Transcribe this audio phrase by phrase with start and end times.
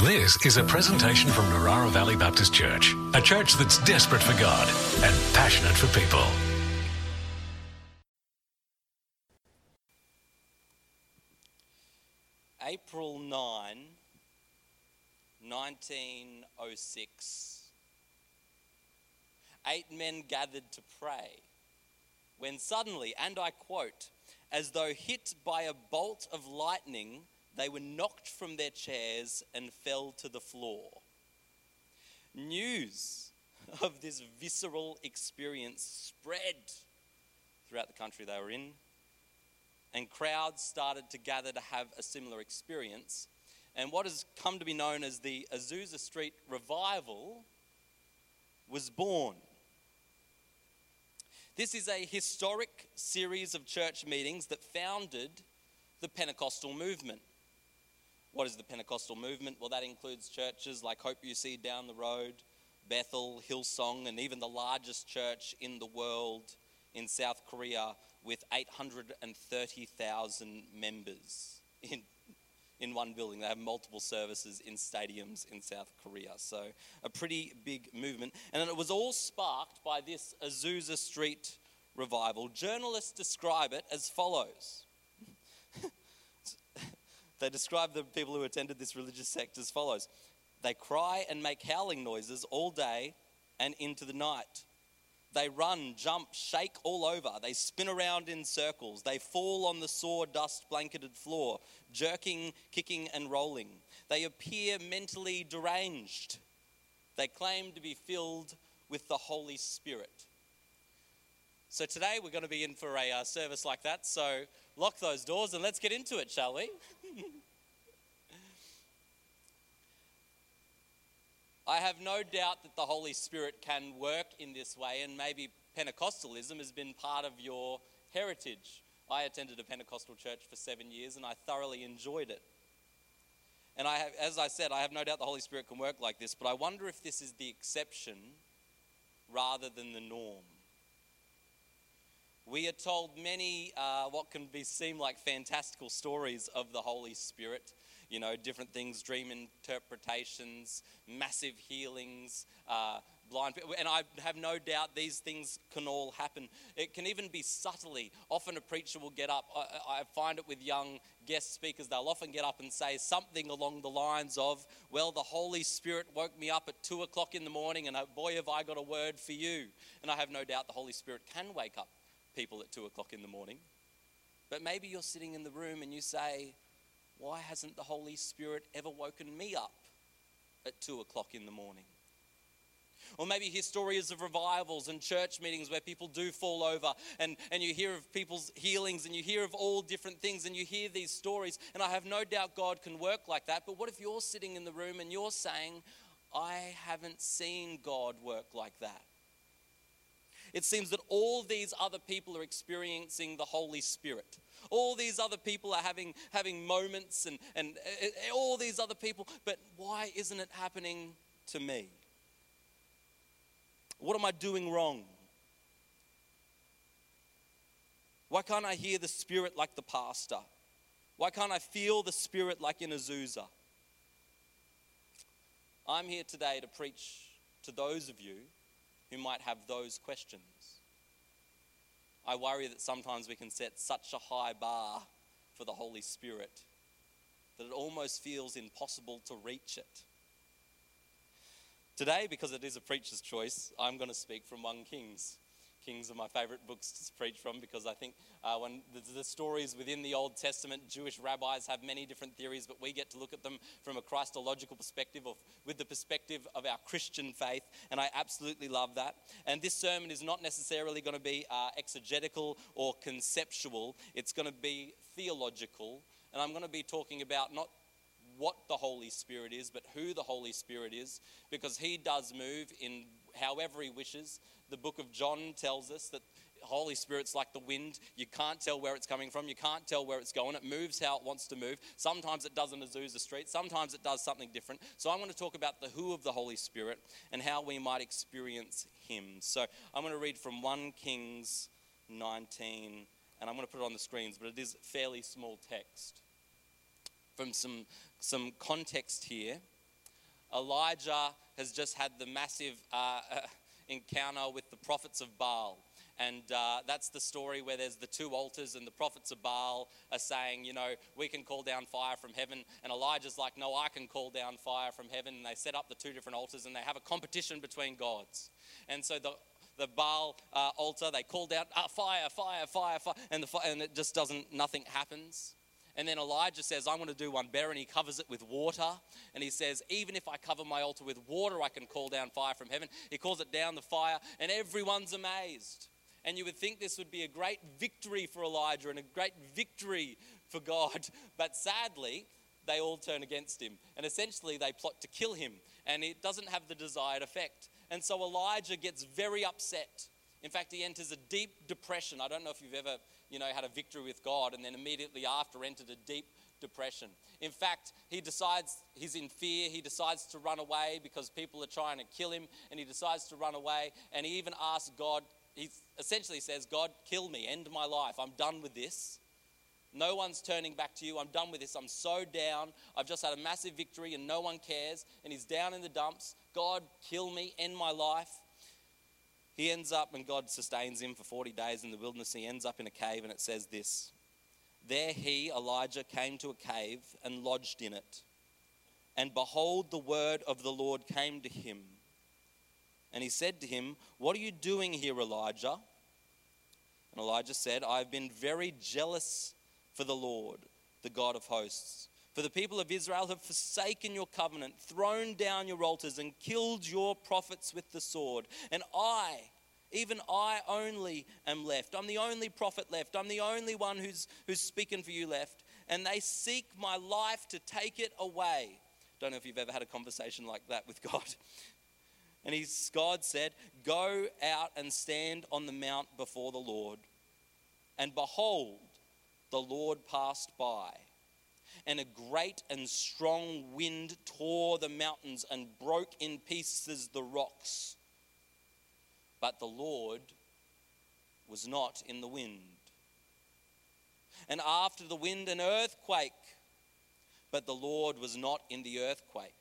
[0.00, 4.68] This is a presentation from Narara Valley Baptist Church, a church that's desperate for God
[5.02, 6.22] and passionate for people.
[12.62, 13.30] April 9,
[15.40, 17.62] 1906.
[19.66, 21.40] Eight men gathered to pray
[22.36, 24.10] when suddenly, and I quote,
[24.52, 27.22] as though hit by a bolt of lightning,
[27.56, 30.90] they were knocked from their chairs and fell to the floor.
[32.34, 33.30] News
[33.82, 36.56] of this visceral experience spread
[37.68, 38.72] throughout the country they were in,
[39.94, 43.28] and crowds started to gather to have a similar experience.
[43.74, 47.44] And what has come to be known as the Azusa Street Revival
[48.68, 49.36] was born.
[51.56, 55.30] This is a historic series of church meetings that founded
[56.00, 57.20] the Pentecostal movement.
[58.36, 59.56] What is the Pentecostal movement?
[59.58, 62.34] Well, that includes churches like Hope UC down the road,
[62.86, 66.54] Bethel, Hillsong, and even the largest church in the world
[66.92, 72.02] in South Korea with 830,000 members in,
[72.78, 73.40] in one building.
[73.40, 76.34] They have multiple services in stadiums in South Korea.
[76.36, 76.66] So,
[77.02, 78.34] a pretty big movement.
[78.52, 81.56] And it was all sparked by this Azusa Street
[81.96, 82.50] revival.
[82.50, 84.85] Journalists describe it as follows.
[87.38, 90.08] They describe the people who attended this religious sect as follows
[90.62, 93.14] They cry and make howling noises all day
[93.60, 94.64] and into the night.
[95.34, 97.28] They run, jump, shake all over.
[97.42, 99.02] They spin around in circles.
[99.02, 101.60] They fall on the sawdust blanketed floor,
[101.92, 103.68] jerking, kicking, and rolling.
[104.08, 106.38] They appear mentally deranged.
[107.16, 108.54] They claim to be filled
[108.88, 110.26] with the Holy Spirit.
[111.68, 114.06] So today we're going to be in for a uh, service like that.
[114.06, 114.44] So
[114.76, 116.68] lock those doors and let's get into it, shall we?
[121.68, 125.48] I have no doubt that the Holy Spirit can work in this way, and maybe
[125.76, 127.80] Pentecostalism has been part of your
[128.14, 128.84] heritage.
[129.10, 132.42] I attended a Pentecostal church for seven years and I thoroughly enjoyed it.
[133.76, 135.96] And I have, as I said, I have no doubt the Holy Spirit can work
[136.00, 138.16] like this, but I wonder if this is the exception
[139.32, 140.44] rather than the norm.
[142.46, 147.12] We are told many uh, what can be seem like fantastical stories of the Holy
[147.12, 147.72] Spirit
[148.08, 152.98] you know, different things, dream interpretations, massive healings, uh,
[153.28, 153.74] blind people.
[153.78, 156.48] And I have no doubt these things can all happen.
[156.76, 158.12] It can even be subtly.
[158.28, 162.08] Often a preacher will get up, I, I find it with young guest speakers, they'll
[162.08, 166.38] often get up and say something along the lines of, Well, the Holy Spirit woke
[166.38, 168.82] me up at two o'clock in the morning, and uh, boy, have I got a
[168.82, 169.66] word for you.
[170.02, 171.88] And I have no doubt the Holy Spirit can wake up
[172.36, 173.58] people at two o'clock in the morning.
[174.50, 176.54] But maybe you're sitting in the room and you say,
[177.18, 179.72] why hasn't the Holy Spirit ever woken me up
[180.66, 181.84] at two o'clock in the morning?
[183.18, 186.92] Or maybe you hear stories of revivals and church meetings where people do fall over
[187.18, 190.56] and, and you hear of people's healings and you hear of all different things and
[190.56, 191.58] you hear these stories.
[191.74, 193.62] And I have no doubt God can work like that.
[193.66, 195.82] But what if you're sitting in the room and you're saying,
[196.34, 199.02] I haven't seen God work like that?
[200.56, 204.38] It seems that all these other people are experiencing the Holy Spirit.
[204.70, 208.94] All these other people are having, having moments and, and uh, uh, all these other
[208.94, 211.12] people, but why isn't it happening
[211.48, 211.90] to me?
[213.98, 215.04] What am I doing wrong?
[218.30, 220.38] Why can't I hear the Spirit like the pastor?
[221.18, 223.44] Why can't I feel the Spirit like in Azusa?
[225.86, 227.26] I'm here today to preach
[227.64, 228.36] to those of you
[229.10, 230.80] who might have those questions.
[232.26, 235.02] I worry that sometimes we can set such a high bar
[235.54, 236.62] for the Holy Spirit
[237.58, 240.02] that it almost feels impossible to reach it.
[241.96, 245.38] Today, because it is a preacher's choice, I'm going to speak from 1 Kings.
[245.86, 249.22] Kings are my favorite books to preach from because I think uh, when the, the,
[249.22, 253.18] stories within the Old Testament, Jewish rabbis have many different theories, but we get to
[253.18, 257.62] look at them from a Christological perspective, of, with the perspective of our Christian faith,
[257.92, 259.14] and I absolutely love that.
[259.46, 264.46] And this sermon is not necessarily going to be uh, exegetical or conceptual, it's going
[264.46, 266.02] to be theological,
[266.32, 267.68] and I'm going to be talking about not
[268.38, 271.20] what the Holy Spirit is, but who the Holy Spirit is,
[271.50, 273.04] because He does move in
[273.36, 274.40] however He wishes.
[274.70, 276.22] The book of John tells us that
[276.62, 278.00] Holy Spirit's like the wind.
[278.16, 279.48] You can't tell where it's coming from.
[279.48, 280.56] You can't tell where it's going.
[280.56, 281.76] It moves how it wants to move.
[281.96, 283.48] Sometimes it does in Azusa Street.
[283.48, 284.82] Sometimes it does something different.
[284.96, 286.98] So I'm going to talk about the who of the Holy Spirit
[287.32, 289.24] and how we might experience Him.
[289.40, 291.68] So I'm going to read from 1 Kings
[292.08, 293.06] 19,
[293.40, 296.20] and I'm going to put it on the screens, but it is fairly small text.
[297.36, 297.86] From some,
[298.18, 299.58] some context here,
[300.54, 303.20] Elijah has just had the massive uh,
[303.88, 305.84] encounter with the prophets of Baal.
[306.18, 309.90] And uh, that's the story where there's the two altars, and the prophets of Baal
[310.10, 312.64] are saying, you know, we can call down fire from heaven.
[312.82, 315.34] And Elijah's like, no, I can call down fire from heaven.
[315.34, 318.50] And they set up the two different altars and they have a competition between gods.
[318.88, 319.32] And so the
[319.78, 323.82] the Baal uh, altar, they call down ah, fire, fire, fire, fire, and, the, and
[323.82, 325.54] it just doesn't, nothing happens.
[325.96, 328.42] And then Elijah says, I'm going to do one better, and he covers it with
[328.42, 328.88] water.
[329.34, 332.30] And he says, Even if I cover my altar with water, I can call down
[332.30, 332.88] fire from heaven.
[333.10, 335.88] He calls it down the fire, and everyone's amazed.
[336.24, 339.32] And you would think this would be a great victory for Elijah and a great
[339.54, 341.06] victory for God.
[341.38, 342.26] But sadly,
[342.66, 343.74] they all turn against him.
[343.96, 345.52] And essentially, they plot to kill him.
[345.86, 347.68] And it doesn't have the desired effect.
[347.90, 350.08] And so Elijah gets very upset.
[350.46, 352.20] In fact, he enters a deep depression.
[352.20, 352.98] I don't know if you've ever,
[353.30, 356.26] you know, had a victory with God and then immediately after entered a deep
[356.60, 357.08] depression.
[357.40, 359.68] In fact, he decides he's in fear.
[359.68, 363.24] He decides to run away because people are trying to kill him, and he decides
[363.30, 363.90] to run away.
[364.12, 365.24] And he even asks God,
[365.56, 368.14] he essentially says, God, kill me, end my life.
[368.16, 369.18] I'm done with this.
[369.92, 371.18] No one's turning back to you.
[371.18, 371.74] I'm done with this.
[371.74, 372.68] I'm so down.
[372.96, 375.06] I've just had a massive victory and no one cares.
[375.24, 376.36] And he's down in the dumps.
[376.54, 378.28] God, kill me, end my life.
[379.56, 382.32] He ends up, and God sustains him for 40 days in the wilderness.
[382.32, 384.12] He ends up in a cave, and it says this
[384.86, 388.22] There he, Elijah, came to a cave and lodged in it.
[389.16, 391.78] And behold, the word of the Lord came to him.
[393.12, 395.76] And he said to him, What are you doing here, Elijah?
[397.12, 399.54] And Elijah said, I've been very jealous
[399.94, 400.66] for the Lord,
[401.02, 402.10] the God of hosts.
[402.36, 406.86] For the people of Israel have forsaken your covenant, thrown down your altars, and killed
[406.86, 408.46] your prophets with the sword.
[408.70, 409.40] And I,
[409.90, 411.94] even I only am left.
[411.96, 413.16] I'm the only prophet left.
[413.16, 415.64] I'm the only one who's, who's speaking for you left.
[415.88, 418.80] And they seek my life to take it away.
[419.18, 421.24] Don't know if you've ever had a conversation like that with God.
[422.44, 423.50] And he's, God said,
[423.84, 427.00] Go out and stand on the mount before the Lord.
[427.98, 428.78] And behold,
[429.50, 430.90] the Lord passed by,
[431.86, 437.96] and a great and strong wind tore the mountains and broke in pieces the rocks.
[439.40, 440.20] But the Lord
[441.46, 442.60] was not in the wind.
[444.48, 446.32] And after the wind, an earthquake,
[447.50, 449.54] but the Lord was not in the earthquake.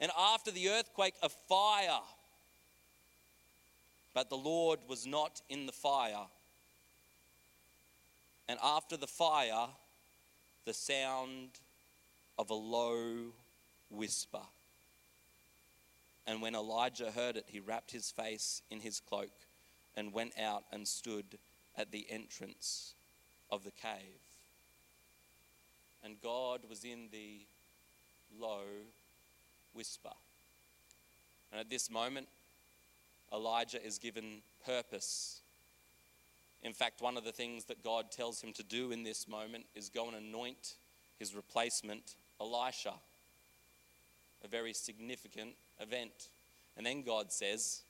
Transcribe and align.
And 0.00 0.10
after 0.18 0.50
the 0.50 0.68
earthquake, 0.68 1.14
a 1.22 1.28
fire, 1.28 2.00
but 4.14 4.30
the 4.30 4.36
Lord 4.36 4.80
was 4.88 5.06
not 5.06 5.42
in 5.48 5.66
the 5.66 5.72
fire 5.72 6.26
and 8.50 8.58
after 8.64 8.96
the 8.96 9.06
fire, 9.06 9.68
the 10.64 10.74
sound 10.74 11.50
of 12.38 12.50
a 12.50 12.54
low 12.54 13.32
whisper. 13.90 14.42
And 16.26 16.40
when 16.40 16.54
Elijah 16.54 17.10
heard 17.10 17.36
it, 17.36 17.44
he 17.48 17.60
wrapped 17.60 17.90
his 17.90 18.10
face 18.10 18.62
in 18.70 18.80
his 18.80 19.00
cloak 19.00 19.32
and 19.96 20.12
went 20.12 20.38
out 20.38 20.64
and 20.72 20.86
stood 20.86 21.38
at 21.76 21.90
the 21.90 22.06
entrance 22.10 22.94
of 23.50 23.64
the 23.64 23.72
cave. 23.72 24.20
And 26.04 26.20
God 26.20 26.60
was 26.68 26.84
in 26.84 27.08
the 27.10 27.40
low 28.38 28.62
whisper. 29.72 30.12
And 31.50 31.60
at 31.60 31.68
this 31.68 31.90
moment, 31.90 32.28
Elijah 33.32 33.84
is 33.84 33.98
given 33.98 34.42
purpose 34.64 35.42
in 36.62 36.72
fact, 36.72 37.00
one 37.00 37.16
of 37.16 37.24
the 37.24 37.32
things 37.32 37.64
that 37.66 37.82
God 37.82 38.10
tells 38.10 38.42
him 38.42 38.52
to 38.54 38.62
do 38.62 38.92
in 38.92 39.02
this 39.02 39.26
moment 39.26 39.64
is 39.74 39.88
go 39.88 40.08
and 40.08 40.16
anoint 40.16 40.74
his 41.18 41.34
replacement, 41.34 42.16
Elisha. 42.40 42.94
A 44.44 44.48
very 44.48 44.72
significant 44.72 45.54
event. 45.78 46.28
And 46.76 46.84
then 46.84 47.02
God 47.02 47.32
says, 47.32 47.82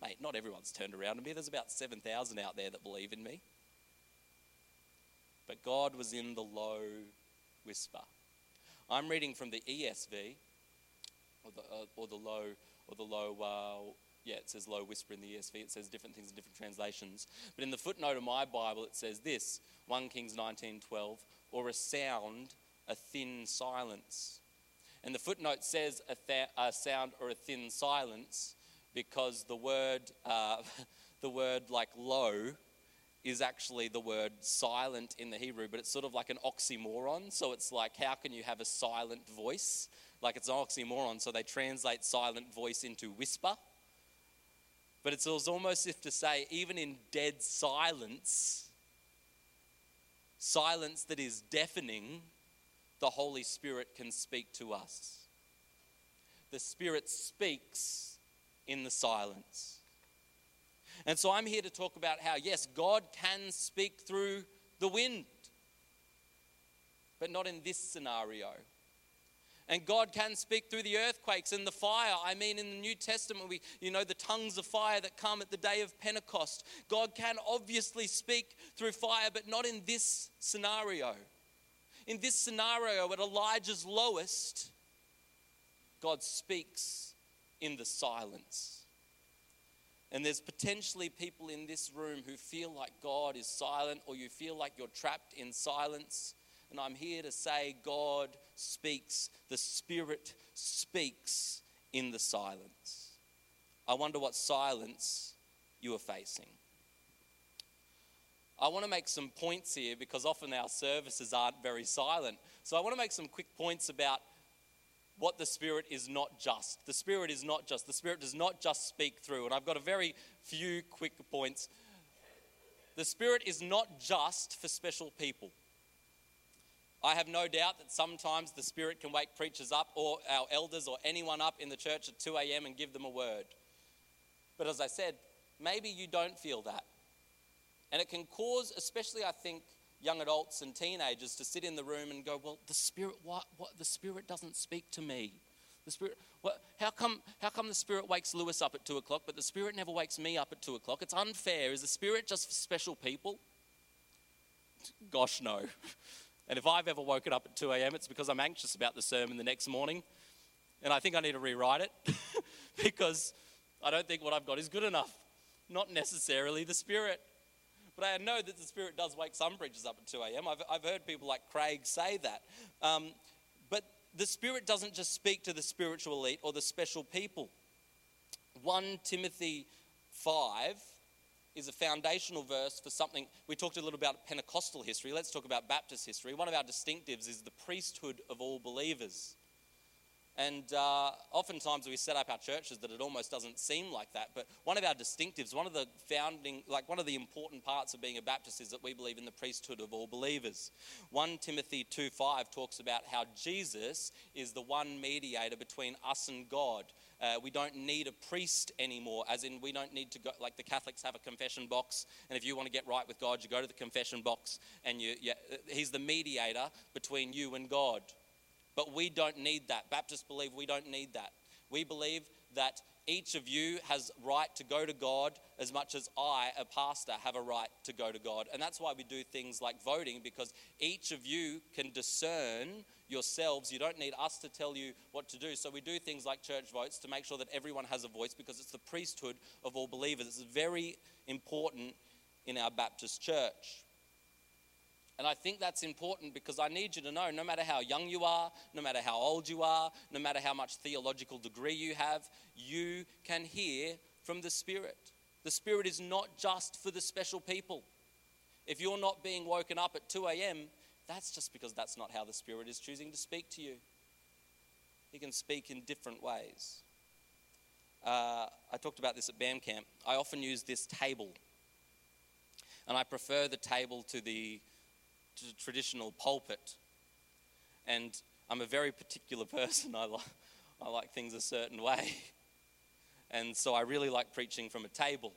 Mate, 0.00 0.16
not 0.20 0.34
everyone's 0.34 0.72
turned 0.72 0.94
around 0.94 1.16
to 1.16 1.22
me. 1.22 1.32
There's 1.32 1.46
about 1.46 1.70
7,000 1.70 2.38
out 2.38 2.56
there 2.56 2.70
that 2.70 2.82
believe 2.82 3.12
in 3.12 3.22
me. 3.22 3.40
But 5.46 5.62
God 5.62 5.94
was 5.94 6.12
in 6.12 6.34
the 6.34 6.42
low 6.42 6.80
whisper. 7.64 8.00
I'm 8.90 9.08
reading 9.08 9.34
from 9.34 9.50
the 9.50 9.62
ESV, 9.68 10.36
or 11.44 11.52
the, 11.54 11.60
uh, 11.60 11.84
or 11.94 12.06
the 12.08 12.16
low, 12.16 12.46
or 12.88 12.96
the 12.96 13.02
low 13.04 13.36
uh, 13.40 13.92
yeah, 14.24 14.36
it 14.36 14.48
says 14.48 14.68
low 14.68 14.84
whisper 14.84 15.14
in 15.14 15.20
the 15.20 15.34
ESV. 15.34 15.54
It 15.56 15.70
says 15.70 15.88
different 15.88 16.14
things 16.14 16.30
in 16.30 16.36
different 16.36 16.56
translations. 16.56 17.26
But 17.56 17.64
in 17.64 17.70
the 17.70 17.78
footnote 17.78 18.16
of 18.16 18.22
my 18.22 18.44
Bible, 18.44 18.84
it 18.84 18.94
says 18.94 19.20
this 19.20 19.60
1 19.86 20.08
Kings 20.08 20.34
19:12, 20.34 21.18
or 21.50 21.68
a 21.68 21.72
sound, 21.72 22.54
a 22.88 22.94
thin 22.94 23.46
silence. 23.46 24.40
And 25.04 25.14
the 25.14 25.18
footnote 25.18 25.64
says 25.64 26.00
a, 26.08 26.14
th- 26.14 26.48
a 26.56 26.72
sound 26.72 27.12
or 27.20 27.30
a 27.30 27.34
thin 27.34 27.70
silence 27.70 28.54
because 28.94 29.44
the 29.44 29.56
word, 29.56 30.02
uh, 30.24 30.58
the 31.20 31.30
word 31.30 31.70
like 31.70 31.88
low, 31.96 32.52
is 33.24 33.40
actually 33.40 33.88
the 33.88 34.00
word 34.00 34.32
silent 34.40 35.14
in 35.18 35.30
the 35.30 35.36
Hebrew, 35.36 35.68
but 35.70 35.78
it's 35.78 35.90
sort 35.90 36.04
of 36.04 36.12
like 36.12 36.28
an 36.30 36.38
oxymoron. 36.44 37.32
So 37.32 37.52
it's 37.52 37.70
like, 37.70 37.96
how 37.96 38.14
can 38.14 38.32
you 38.32 38.42
have 38.42 38.60
a 38.60 38.64
silent 38.64 39.28
voice? 39.28 39.88
Like 40.20 40.36
it's 40.36 40.48
an 40.48 40.54
oxymoron. 40.54 41.20
So 41.20 41.30
they 41.30 41.44
translate 41.44 42.04
silent 42.04 42.52
voice 42.52 42.82
into 42.82 43.10
whisper. 43.12 43.54
But 45.02 45.12
it's 45.12 45.26
almost 45.26 45.86
as 45.86 45.94
if 45.94 46.00
to 46.02 46.10
say, 46.10 46.46
even 46.50 46.78
in 46.78 46.96
dead 47.10 47.42
silence, 47.42 48.70
silence 50.38 51.04
that 51.04 51.18
is 51.18 51.40
deafening, 51.42 52.22
the 53.00 53.10
Holy 53.10 53.42
Spirit 53.42 53.88
can 53.96 54.12
speak 54.12 54.52
to 54.54 54.72
us. 54.72 55.26
The 56.52 56.60
Spirit 56.60 57.08
speaks 57.08 58.18
in 58.66 58.84
the 58.84 58.90
silence. 58.90 59.78
And 61.04 61.18
so 61.18 61.32
I'm 61.32 61.46
here 61.46 61.62
to 61.62 61.70
talk 61.70 61.96
about 61.96 62.20
how, 62.20 62.36
yes, 62.40 62.66
God 62.66 63.02
can 63.12 63.50
speak 63.50 64.02
through 64.06 64.44
the 64.78 64.86
wind, 64.86 65.24
but 67.18 67.30
not 67.30 67.48
in 67.48 67.60
this 67.64 67.78
scenario. 67.78 68.50
And 69.68 69.86
God 69.86 70.12
can 70.12 70.34
speak 70.34 70.64
through 70.70 70.82
the 70.82 70.98
earthquakes 70.98 71.52
and 71.52 71.66
the 71.66 71.72
fire. 71.72 72.14
I 72.24 72.34
mean, 72.34 72.58
in 72.58 72.66
the 72.70 72.80
New 72.80 72.94
Testament, 72.94 73.48
we, 73.48 73.60
you 73.80 73.90
know, 73.90 74.04
the 74.04 74.14
tongues 74.14 74.58
of 74.58 74.66
fire 74.66 75.00
that 75.00 75.16
come 75.16 75.40
at 75.40 75.50
the 75.50 75.56
day 75.56 75.80
of 75.82 75.98
Pentecost. 76.00 76.66
God 76.88 77.14
can 77.14 77.36
obviously 77.48 78.06
speak 78.06 78.56
through 78.76 78.92
fire, 78.92 79.28
but 79.32 79.48
not 79.48 79.64
in 79.64 79.82
this 79.86 80.30
scenario. 80.40 81.14
In 82.06 82.18
this 82.20 82.34
scenario, 82.34 83.12
at 83.12 83.20
Elijah's 83.20 83.86
lowest, 83.86 84.72
God 86.00 86.22
speaks 86.22 87.14
in 87.60 87.76
the 87.76 87.84
silence. 87.84 88.86
And 90.10 90.26
there's 90.26 90.40
potentially 90.40 91.08
people 91.08 91.48
in 91.48 91.66
this 91.66 91.90
room 91.94 92.22
who 92.26 92.36
feel 92.36 92.74
like 92.74 92.90
God 93.02 93.36
is 93.36 93.46
silent, 93.46 94.02
or 94.04 94.16
you 94.16 94.28
feel 94.28 94.58
like 94.58 94.72
you're 94.76 94.88
trapped 94.88 95.32
in 95.32 95.52
silence. 95.52 96.34
And 96.72 96.80
I'm 96.80 96.96
here 96.96 97.22
to 97.22 97.30
say, 97.30 97.76
God 97.84 98.30
speaks, 98.56 99.30
the 99.48 99.56
Spirit 99.56 100.34
speaks, 100.54 101.62
in 101.92 102.10
the 102.10 102.18
silence. 102.18 103.18
I 103.86 103.94
wonder 103.94 104.18
what 104.18 104.34
silence 104.34 105.34
you 105.80 105.94
are 105.94 105.98
facing. 105.98 106.46
I 108.58 108.68
want 108.68 108.84
to 108.84 108.90
make 108.90 109.08
some 109.08 109.30
points 109.36 109.74
here 109.74 109.96
because 109.98 110.24
often 110.24 110.52
our 110.52 110.68
services 110.68 111.32
aren't 111.32 111.62
very 111.62 111.84
silent. 111.84 112.38
So 112.62 112.76
I 112.76 112.80
want 112.80 112.94
to 112.94 112.98
make 112.98 113.12
some 113.12 113.26
quick 113.26 113.56
points 113.56 113.88
about 113.88 114.20
what 115.18 115.36
the 115.36 115.46
Spirit 115.46 115.86
is 115.90 116.08
not 116.08 116.38
just. 116.38 116.84
The 116.86 116.92
Spirit 116.92 117.30
is 117.30 117.44
not 117.44 117.66
just. 117.66 117.86
The 117.86 117.92
Spirit 117.92 118.20
does 118.20 118.34
not 118.34 118.60
just 118.60 118.88
speak 118.88 119.18
through. 119.22 119.46
And 119.46 119.54
I've 119.54 119.66
got 119.66 119.76
a 119.76 119.80
very 119.80 120.14
few 120.42 120.82
quick 120.90 121.12
points. 121.30 121.68
The 122.96 123.04
Spirit 123.04 123.42
is 123.46 123.60
not 123.60 124.00
just 124.00 124.60
for 124.60 124.68
special 124.68 125.10
people. 125.18 125.50
I 127.04 127.14
have 127.14 127.26
no 127.26 127.48
doubt 127.48 127.78
that 127.78 127.90
sometimes 127.90 128.52
the 128.52 128.62
Spirit 128.62 129.00
can 129.00 129.10
wake 129.10 129.34
preachers 129.36 129.72
up 129.72 129.88
or 129.96 130.18
our 130.30 130.46
elders 130.52 130.86
or 130.86 130.98
anyone 131.04 131.40
up 131.40 131.56
in 131.58 131.68
the 131.68 131.76
church 131.76 132.08
at 132.08 132.18
2 132.20 132.36
a.m. 132.36 132.66
and 132.66 132.76
give 132.76 132.92
them 132.92 133.04
a 133.04 133.10
word. 133.10 133.44
But 134.56 134.68
as 134.68 134.80
I 134.80 134.86
said, 134.86 135.14
maybe 135.60 135.88
you 135.88 136.06
don't 136.06 136.38
feel 136.38 136.62
that. 136.62 136.84
And 137.90 138.00
it 138.00 138.08
can 138.08 138.24
cause, 138.26 138.72
especially 138.76 139.24
I 139.24 139.32
think, 139.32 139.62
young 140.00 140.20
adults 140.20 140.62
and 140.62 140.74
teenagers 140.74 141.34
to 141.36 141.44
sit 141.44 141.64
in 141.64 141.76
the 141.76 141.84
room 141.84 142.10
and 142.10 142.24
go, 142.24 142.40
Well, 142.42 142.58
the 142.66 142.74
Spirit, 142.74 143.16
what, 143.22 143.46
what 143.56 143.70
the 143.78 143.84
Spirit 143.84 144.26
doesn't 144.28 144.56
speak 144.56 144.90
to 144.92 145.02
me. 145.02 145.40
The 145.84 145.90
Spirit, 145.90 146.16
how, 146.78 146.90
come, 146.90 147.20
how 147.40 147.50
come 147.50 147.68
the 147.68 147.74
Spirit 147.74 148.08
wakes 148.08 148.34
Lewis 148.34 148.62
up 148.62 148.76
at 148.76 148.84
2 148.84 148.98
o'clock, 148.98 149.22
but 149.26 149.34
the 149.34 149.42
Spirit 149.42 149.74
never 149.74 149.90
wakes 149.90 150.18
me 150.18 150.38
up 150.38 150.48
at 150.52 150.62
2 150.62 150.76
o'clock? 150.76 151.02
It's 151.02 151.14
unfair. 151.14 151.72
Is 151.72 151.82
the 151.82 151.88
Spirit 151.88 152.28
just 152.28 152.46
for 152.46 152.54
special 152.54 152.94
people? 152.94 153.40
Gosh, 155.10 155.40
no. 155.40 155.62
And 156.52 156.58
if 156.58 156.66
I've 156.66 156.86
ever 156.86 157.00
woken 157.00 157.32
up 157.32 157.46
at 157.46 157.56
2 157.56 157.72
a.m., 157.72 157.94
it's 157.94 158.06
because 158.06 158.28
I'm 158.28 158.38
anxious 158.38 158.74
about 158.74 158.94
the 158.94 159.00
sermon 159.00 159.38
the 159.38 159.42
next 159.42 159.66
morning. 159.68 160.02
And 160.82 160.92
I 160.92 161.00
think 161.00 161.16
I 161.16 161.20
need 161.20 161.32
to 161.32 161.38
rewrite 161.38 161.80
it 161.80 161.90
because 162.84 163.32
I 163.82 163.90
don't 163.90 164.06
think 164.06 164.22
what 164.22 164.34
I've 164.34 164.44
got 164.44 164.58
is 164.58 164.68
good 164.68 164.82
enough. 164.82 165.16
Not 165.70 165.90
necessarily 165.90 166.64
the 166.64 166.74
Spirit. 166.74 167.22
But 167.96 168.04
I 168.04 168.18
know 168.22 168.42
that 168.44 168.58
the 168.58 168.64
Spirit 168.64 168.98
does 168.98 169.16
wake 169.16 169.34
some 169.34 169.56
preachers 169.56 169.86
up 169.86 169.96
at 169.98 170.06
2 170.06 170.18
a.m. 170.20 170.46
I've, 170.46 170.62
I've 170.70 170.84
heard 170.84 171.06
people 171.06 171.26
like 171.26 171.40
Craig 171.50 171.86
say 171.86 172.18
that. 172.22 172.42
Um, 172.86 173.14
but 173.70 173.84
the 174.14 174.26
Spirit 174.26 174.66
doesn't 174.66 174.92
just 174.92 175.14
speak 175.14 175.44
to 175.44 175.54
the 175.54 175.62
spiritual 175.62 176.18
elite 176.18 176.40
or 176.42 176.52
the 176.52 176.60
special 176.60 177.02
people. 177.02 177.48
1 178.62 179.00
Timothy 179.04 179.68
5 180.10 180.74
is 181.54 181.68
a 181.68 181.72
foundational 181.72 182.42
verse 182.42 182.80
for 182.82 182.90
something. 182.90 183.26
We 183.46 183.56
talked 183.56 183.76
a 183.76 183.82
little 183.82 183.98
about 183.98 184.26
Pentecostal 184.26 184.82
history. 184.82 185.12
Let's 185.12 185.30
talk 185.30 185.44
about 185.44 185.68
Baptist 185.68 186.06
history. 186.06 186.34
One 186.34 186.48
of 186.48 186.54
our 186.54 186.64
distinctives 186.64 187.28
is 187.28 187.42
the 187.42 187.50
priesthood 187.50 188.20
of 188.30 188.40
all 188.40 188.58
believers. 188.58 189.36
And 190.38 190.72
uh, 190.72 191.10
oftentimes 191.30 191.86
we 191.86 191.96
set 191.96 192.16
up 192.16 192.30
our 192.30 192.38
churches 192.38 192.78
that 192.78 192.90
it 192.90 193.00
almost 193.00 193.30
doesn't 193.30 193.58
seem 193.58 193.92
like 193.92 194.12
that. 194.14 194.30
But 194.34 194.46
one 194.64 194.78
of 194.78 194.84
our 194.84 194.94
distinctives, 194.94 195.54
one 195.54 195.66
of 195.66 195.74
the 195.74 195.86
founding, 196.08 196.62
like 196.66 196.88
one 196.88 196.98
of 196.98 197.04
the 197.04 197.14
important 197.14 197.64
parts 197.64 197.92
of 197.92 198.00
being 198.00 198.16
a 198.16 198.22
Baptist 198.22 198.60
is 198.60 198.68
that 198.70 198.82
we 198.82 198.94
believe 198.94 199.18
in 199.18 199.26
the 199.26 199.32
priesthood 199.32 199.80
of 199.80 199.92
all 199.92 200.06
believers. 200.06 200.70
1 201.10 201.38
Timothy 201.38 201.84
2 201.84 202.08
5 202.10 202.50
talks 202.50 202.80
about 202.80 203.02
how 203.10 203.24
Jesus 203.36 204.12
is 204.34 204.52
the 204.52 204.62
one 204.62 205.00
mediator 205.00 205.56
between 205.56 205.96
us 206.08 206.28
and 206.28 206.48
God. 206.48 206.84
Uh, 207.20 207.34
we 207.40 207.50
don't 207.50 207.76
need 207.76 208.08
a 208.08 208.26
priest 208.28 208.72
anymore, 208.80 209.24
as 209.30 209.44
in 209.44 209.60
we 209.60 209.70
don't 209.70 209.94
need 209.94 210.10
to 210.10 210.18
go, 210.18 210.30
like 210.40 210.56
the 210.56 210.62
Catholics 210.62 211.02
have 211.02 211.14
a 211.14 211.20
confession 211.20 211.68
box, 211.68 212.06
and 212.28 212.36
if 212.36 212.44
you 212.44 212.56
want 212.56 212.66
to 212.66 212.72
get 212.72 212.84
right 212.88 213.06
with 213.06 213.20
God, 213.20 213.44
you 213.44 213.48
go 213.48 213.60
to 213.60 213.68
the 213.68 213.72
confession 213.72 214.22
box, 214.22 214.58
and 214.84 215.00
you, 215.00 215.14
yeah, 215.20 215.34
he's 215.68 215.90
the 215.90 216.00
mediator 216.00 216.68
between 216.94 217.32
you 217.32 217.54
and 217.54 217.70
God. 217.70 218.02
But 218.76 218.94
we 218.94 219.10
don't 219.10 219.38
need 219.38 219.68
that. 219.68 219.90
Baptists 219.90 220.22
believe 220.22 220.52
we 220.54 220.66
don't 220.66 220.90
need 220.90 221.14
that. 221.14 221.32
We 221.70 221.84
believe 221.84 222.22
that 222.54 222.80
each 223.06 223.34
of 223.34 223.48
you 223.48 223.78
has 223.88 224.10
right 224.22 224.54
to 224.54 224.64
go 224.64 224.86
to 224.86 224.92
God 224.92 225.32
as 225.58 225.72
much 225.72 225.94
as 225.94 226.08
I, 226.16 226.50
a 226.58 226.64
pastor, 226.64 227.12
have 227.24 227.34
a 227.34 227.40
right 227.40 227.68
to 227.84 227.92
go 227.92 228.12
to 228.12 228.18
God. 228.18 228.46
And 228.52 228.62
that's 228.62 228.80
why 228.80 228.92
we 228.96 229.02
do 229.02 229.24
things 229.24 229.60
like 229.60 229.82
voting 229.82 230.20
because 230.22 230.52
each 230.78 231.10
of 231.10 231.26
you 231.26 231.60
can 231.74 231.90
discern 231.90 232.84
yourselves. 233.08 233.72
You 233.72 233.78
don't 233.78 233.98
need 233.98 234.14
us 234.20 234.38
to 234.38 234.48
tell 234.48 234.76
you 234.76 234.92
what 235.10 235.28
to 235.30 235.38
do. 235.38 235.56
So 235.56 235.68
we 235.70 235.80
do 235.80 235.98
things 235.98 236.24
like 236.24 236.42
church 236.42 236.70
votes 236.72 236.98
to 237.00 237.08
make 237.08 237.24
sure 237.24 237.38
that 237.38 237.48
everyone 237.52 237.86
has 237.86 238.04
a 238.04 238.08
voice 238.08 238.34
because 238.34 238.60
it's 238.60 238.70
the 238.70 238.78
priesthood 238.78 239.36
of 239.64 239.74
all 239.74 239.88
believers. 239.88 240.26
It's 240.26 240.42
very 240.42 240.96
important 241.26 241.94
in 242.46 242.56
our 242.56 242.70
Baptist 242.70 243.20
church. 243.20 243.84
And 245.22 245.28
I 245.28 245.34
think 245.34 245.60
that's 245.60 245.84
important 245.84 246.34
because 246.34 246.58
I 246.58 246.66
need 246.66 246.96
you 246.96 247.02
to 247.02 247.12
know 247.12 247.30
no 247.30 247.44
matter 247.44 247.62
how 247.62 247.78
young 247.78 248.08
you 248.08 248.24
are, 248.24 248.50
no 248.74 248.82
matter 248.82 248.98
how 249.04 249.14
old 249.14 249.48
you 249.48 249.62
are, 249.62 249.92
no 250.10 250.18
matter 250.18 250.40
how 250.42 250.52
much 250.52 250.78
theological 250.78 251.38
degree 251.38 251.74
you 251.74 251.94
have, 251.94 252.28
you 252.56 253.04
can 253.22 253.44
hear 253.44 253.94
from 254.24 254.40
the 254.40 254.50
Spirit. 254.50 255.12
The 255.44 255.52
Spirit 255.52 255.86
is 255.86 256.00
not 256.00 256.36
just 256.38 256.82
for 256.82 256.90
the 256.90 257.00
special 257.00 257.40
people. 257.40 257.84
If 258.66 258.80
you're 258.80 258.98
not 258.98 259.22
being 259.22 259.46
woken 259.46 259.78
up 259.78 259.94
at 259.94 260.08
2 260.08 260.26
a.m., 260.26 260.64
that's 261.06 261.30
just 261.30 261.52
because 261.52 261.72
that's 261.72 261.96
not 261.96 262.10
how 262.10 262.24
the 262.24 262.32
Spirit 262.32 262.68
is 262.68 262.80
choosing 262.80 263.12
to 263.12 263.16
speak 263.16 263.48
to 263.50 263.62
you. 263.62 263.74
He 265.12 265.20
can 265.20 265.30
speak 265.30 265.70
in 265.70 265.82
different 265.82 266.20
ways. 266.20 266.82
Uh, 268.04 268.46
I 268.72 268.76
talked 268.76 268.98
about 268.98 269.14
this 269.14 269.28
at 269.28 269.38
BAM 269.38 269.60
camp. 269.60 269.86
I 270.04 270.16
often 270.16 270.42
use 270.42 270.64
this 270.64 270.84
table, 270.84 271.28
and 272.88 272.98
I 272.98 273.04
prefer 273.04 273.46
the 273.46 273.56
table 273.56 274.02
to 274.08 274.20
the 274.20 274.60
to 275.36 275.56
traditional 275.56 276.12
pulpit. 276.12 276.76
And 277.86 278.20
I'm 278.50 278.60
a 278.60 278.66
very 278.66 278.92
particular 278.92 279.44
person. 279.58 279.94
I, 279.94 280.06
li- 280.06 280.18
I 280.80 280.88
like 280.88 281.12
things 281.12 281.34
a 281.34 281.40
certain 281.40 281.82
way. 281.82 282.14
And 283.30 283.56
so 283.56 283.74
I 283.74 283.80
really 283.80 284.10
like 284.10 284.34
preaching 284.34 284.68
from 284.68 284.84
a 284.84 284.88
table. 284.88 285.32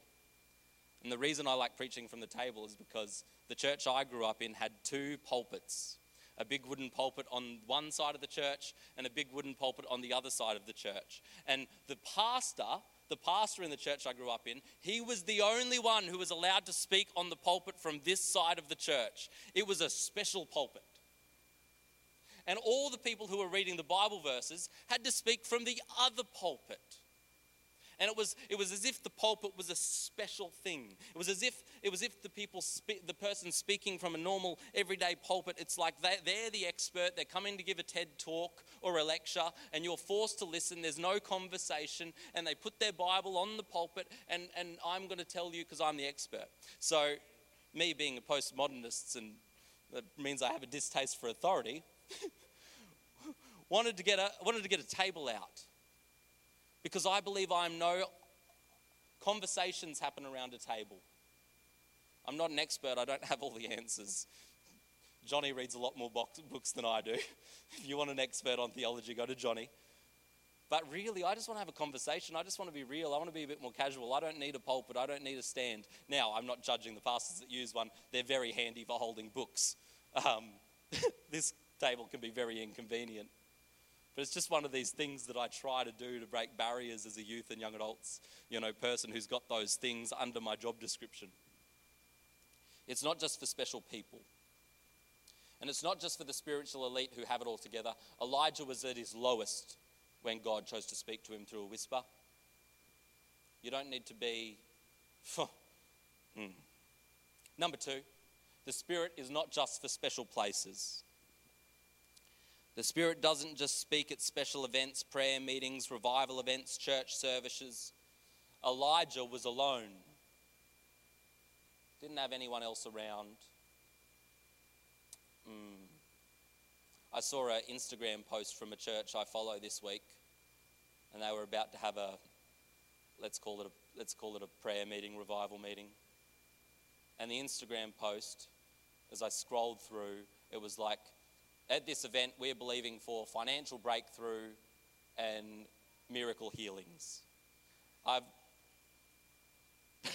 And 1.01 1.11
the 1.11 1.17
reason 1.17 1.47
I 1.47 1.53
like 1.53 1.77
preaching 1.77 2.07
from 2.07 2.19
the 2.19 2.27
table 2.27 2.65
is 2.65 2.75
because 2.75 3.23
the 3.47 3.55
church 3.55 3.87
I 3.87 4.03
grew 4.03 4.25
up 4.25 4.41
in 4.41 4.53
had 4.53 4.71
two 4.83 5.17
pulpits 5.25 5.97
a 6.37 6.45
big 6.45 6.65
wooden 6.65 6.89
pulpit 6.89 7.25
on 7.31 7.59
one 7.65 7.91
side 7.91 8.15
of 8.15 8.21
the 8.21 8.27
church 8.27 8.73
and 8.97 9.07
a 9.07 9.09
big 9.09 9.27
wooden 9.31 9.55
pulpit 9.55 9.85
on 9.89 10.01
the 10.01 10.13
other 10.13 10.29
side 10.29 10.57
of 10.57 10.65
the 10.65 10.73
church. 10.73 11.21
And 11.47 11.67
the 11.87 11.97
pastor 12.15 12.81
the 13.09 13.17
pastor 13.17 13.63
in 13.63 13.69
the 13.69 13.77
church 13.77 14.07
I 14.07 14.13
grew 14.13 14.29
up 14.29 14.47
in, 14.47 14.61
he 14.81 15.01
was 15.01 15.23
the 15.23 15.41
only 15.41 15.79
one 15.79 16.03
who 16.05 16.17
was 16.17 16.31
allowed 16.31 16.65
to 16.65 16.73
speak 16.73 17.07
on 17.15 17.29
the 17.29 17.35
pulpit 17.35 17.79
from 17.79 18.01
this 18.03 18.21
side 18.21 18.59
of 18.59 18.67
the 18.67 18.75
church. 18.75 19.29
It 19.53 19.67
was 19.67 19.81
a 19.81 19.89
special 19.89 20.45
pulpit. 20.45 20.83
And 22.47 22.59
all 22.63 22.89
the 22.89 22.97
people 22.97 23.27
who 23.27 23.39
were 23.39 23.47
reading 23.47 23.75
the 23.75 23.83
Bible 23.83 24.21
verses 24.21 24.69
had 24.87 25.03
to 25.03 25.11
speak 25.11 25.45
from 25.45 25.63
the 25.63 25.81
other 25.99 26.23
pulpit. 26.39 26.99
And 27.99 28.09
it 28.09 28.17
was, 28.17 28.35
it 28.49 28.57
was 28.57 28.71
as 28.71 28.85
if 28.85 29.03
the 29.03 29.09
pulpit 29.09 29.51
was 29.55 29.69
a 29.69 29.75
special 29.75 30.51
thing. 30.63 30.95
It 31.13 31.17
was 31.17 31.29
as 31.29 31.43
if 31.43 31.63
it 31.81 31.91
was 31.91 32.01
if 32.01 32.21
the 32.21 32.29
people 32.29 32.61
spe- 32.61 33.05
the 33.05 33.13
person 33.13 33.51
speaking 33.51 33.97
from 33.97 34.15
a 34.15 34.17
normal 34.17 34.59
everyday 34.73 35.15
pulpit, 35.23 35.55
it's 35.59 35.77
like 35.77 36.01
they, 36.01 36.15
they're 36.25 36.49
the 36.49 36.65
expert. 36.65 37.15
They're 37.15 37.25
coming 37.25 37.57
to 37.57 37.63
give 37.63 37.79
a 37.79 37.83
TED 37.83 38.17
talk 38.17 38.63
or 38.81 38.97
a 38.97 39.03
lecture, 39.03 39.49
and 39.73 39.83
you're 39.83 39.97
forced 39.97 40.39
to 40.39 40.45
listen. 40.45 40.81
There's 40.81 40.99
no 40.99 41.19
conversation, 41.19 42.13
and 42.33 42.45
they 42.45 42.55
put 42.55 42.79
their 42.79 42.93
Bible 42.93 43.37
on 43.37 43.57
the 43.57 43.63
pulpit, 43.63 44.07
and, 44.27 44.43
and 44.57 44.77
I'm 44.85 45.07
going 45.07 45.19
to 45.19 45.25
tell 45.25 45.53
you 45.53 45.63
because 45.63 45.81
I'm 45.81 45.97
the 45.97 46.05
expert. 46.05 46.47
So, 46.79 47.15
me 47.73 47.93
being 47.93 48.17
a 48.17 48.21
postmodernist, 48.21 49.15
and 49.15 49.33
that 49.93 50.03
means 50.17 50.41
I 50.41 50.51
have 50.51 50.63
a 50.63 50.67
distaste 50.67 51.19
for 51.19 51.29
authority. 51.29 51.83
wanted 53.69 53.97
to 53.97 54.03
get 54.03 54.19
a 54.19 54.29
wanted 54.43 54.63
to 54.63 54.69
get 54.69 54.79
a 54.79 54.87
table 54.87 55.27
out 55.27 55.61
because 56.85 57.07
I 57.07 57.19
believe 57.19 57.51
I'm 57.51 57.79
no 57.79 58.05
conversations 59.19 59.99
happen 59.99 60.23
around 60.23 60.53
a 60.53 60.59
table. 60.59 61.01
I'm 62.27 62.37
not 62.37 62.51
an 62.51 62.59
expert, 62.59 62.99
I 62.99 63.05
don't 63.05 63.23
have 63.23 63.41
all 63.41 63.55
the 63.55 63.69
answers. 63.69 64.27
Johnny 65.25 65.51
reads 65.51 65.73
a 65.73 65.79
lot 65.79 65.97
more 65.97 66.11
books 66.11 66.73
than 66.73 66.85
I 66.85 67.01
do. 67.01 67.13
if 67.79 67.87
you 67.87 67.97
want 67.97 68.11
an 68.11 68.19
expert 68.19 68.59
on 68.59 68.69
theology, 68.69 69.15
go 69.15 69.25
to 69.25 69.33
Johnny. 69.33 69.71
But 70.69 70.83
really, 70.91 71.23
I 71.23 71.33
just 71.33 71.47
want 71.47 71.55
to 71.55 71.61
have 71.61 71.69
a 71.69 71.71
conversation. 71.71 72.35
I 72.35 72.43
just 72.43 72.59
want 72.59 72.69
to 72.69 72.73
be 72.73 72.83
real. 72.83 73.15
I 73.15 73.17
want 73.17 73.29
to 73.29 73.33
be 73.33 73.43
a 73.43 73.47
bit 73.47 73.63
more 73.63 73.71
casual. 73.71 74.13
I 74.13 74.19
don't 74.19 74.37
need 74.37 74.53
a 74.53 74.59
pulpit. 74.59 74.95
I 74.95 75.07
don't 75.07 75.23
need 75.23 75.39
a 75.39 75.43
stand. 75.43 75.85
Now, 76.07 76.33
I'm 76.37 76.45
not 76.45 76.63
judging 76.63 76.93
the 76.93 77.01
pastors 77.01 77.39
that 77.39 77.49
use 77.49 77.73
one, 77.73 77.89
they're 78.11 78.23
very 78.23 78.51
handy 78.51 78.83
for 78.83 78.99
holding 78.99 79.29
books. 79.29 79.75
Um, 80.23 80.49
this 81.31 81.55
table 81.79 82.07
can 82.11 82.19
be 82.19 82.29
very 82.29 82.61
inconvenient. 82.61 83.29
But 84.15 84.21
it's 84.21 84.33
just 84.33 84.49
one 84.49 84.63
of 84.63 84.71
these 84.71 84.91
things 84.91 85.27
that 85.27 85.35
I 85.35 85.47
try 85.47 85.83
to 85.83 85.91
do 85.91 86.21
to 86.21 86.25
break 86.25 86.55
barriers 86.57 87.05
as 87.05 87.17
a 87.17 87.23
youth 87.23 87.51
and 87.51 87.59
young 87.59 87.75
adults, 87.75 88.21
you 88.49 88.59
know, 88.61 88.71
person 88.71 89.11
who's 89.11 89.27
got 89.27 89.49
those 89.49 89.75
things 89.75 90.13
under 90.17 90.39
my 90.39 90.55
job 90.55 90.79
description. 90.79 91.27
It's 92.87 93.03
not 93.03 93.19
just 93.19 93.39
for 93.39 93.45
special 93.45 93.81
people. 93.81 94.21
And 95.59 95.69
it's 95.69 95.83
not 95.83 95.99
just 95.99 96.17
for 96.17 96.23
the 96.23 96.33
spiritual 96.33 96.85
elite 96.85 97.11
who 97.15 97.23
have 97.25 97.41
it 97.41 97.47
all 97.47 97.57
together. 97.57 97.91
Elijah 98.21 98.63
was 98.63 98.85
at 98.85 98.97
his 98.97 99.13
lowest 99.13 99.77
when 100.21 100.39
God 100.39 100.65
chose 100.65 100.85
to 100.87 100.95
speak 100.95 101.23
to 101.25 101.33
him 101.33 101.45
through 101.45 101.63
a 101.63 101.67
whisper. 101.67 102.01
You 103.61 103.71
don't 103.71 103.89
need 103.89 104.05
to 104.05 104.13
be. 104.13 104.59
hmm. 105.35 106.45
Number 107.57 107.77
two, 107.77 107.99
the 108.65 108.73
Spirit 108.73 109.13
is 109.17 109.29
not 109.29 109.51
just 109.51 109.81
for 109.81 109.87
special 109.87 110.25
places. 110.25 111.03
The 112.75 112.83
Spirit 112.83 113.21
doesn't 113.21 113.55
just 113.55 113.79
speak 113.79 114.11
at 114.11 114.21
special 114.21 114.65
events, 114.65 115.01
prayer 115.01 115.39
meetings, 115.39 115.89
revival 115.89 116.41
events, 116.41 116.77
church 116.77 117.15
services. 117.15 117.93
Elijah 118.65 119.23
was 119.23 119.45
alone, 119.45 120.03
didn't 122.01 122.17
have 122.17 122.33
anyone 122.33 122.63
else 122.63 122.85
around. 122.85 123.37
Mm. 125.49 125.85
I 127.13 127.21
saw 127.21 127.47
an 127.47 127.61
Instagram 127.71 128.25
post 128.25 128.59
from 128.59 128.73
a 128.73 128.75
church 128.75 129.13
I 129.15 129.23
follow 129.23 129.57
this 129.61 129.81
week, 129.81 130.03
and 131.13 131.23
they 131.23 131.31
were 131.31 131.43
about 131.43 131.71
to 131.71 131.77
have 131.77 131.95
a 131.95 132.17
let's 133.21 133.39
call 133.39 133.61
it 133.61 133.67
a 133.67 133.97
let's 133.97 134.13
call 134.13 134.35
it 134.35 134.43
a 134.43 134.47
prayer 134.61 134.85
meeting, 134.85 135.17
revival 135.17 135.57
meeting. 135.57 135.87
And 137.19 137.31
the 137.31 137.35
Instagram 137.35 137.95
post, 137.97 138.49
as 139.11 139.21
I 139.21 139.29
scrolled 139.29 139.81
through, 139.81 140.25
it 140.51 140.61
was 140.61 140.77
like, 140.77 140.99
at 141.69 141.85
this 141.85 142.05
event, 142.05 142.33
we're 142.39 142.55
believing 142.55 142.99
for 142.99 143.25
financial 143.25 143.77
breakthrough 143.77 144.51
and 145.17 145.65
miracle 146.09 146.51
healings. 146.53 147.21
I've 148.05 148.23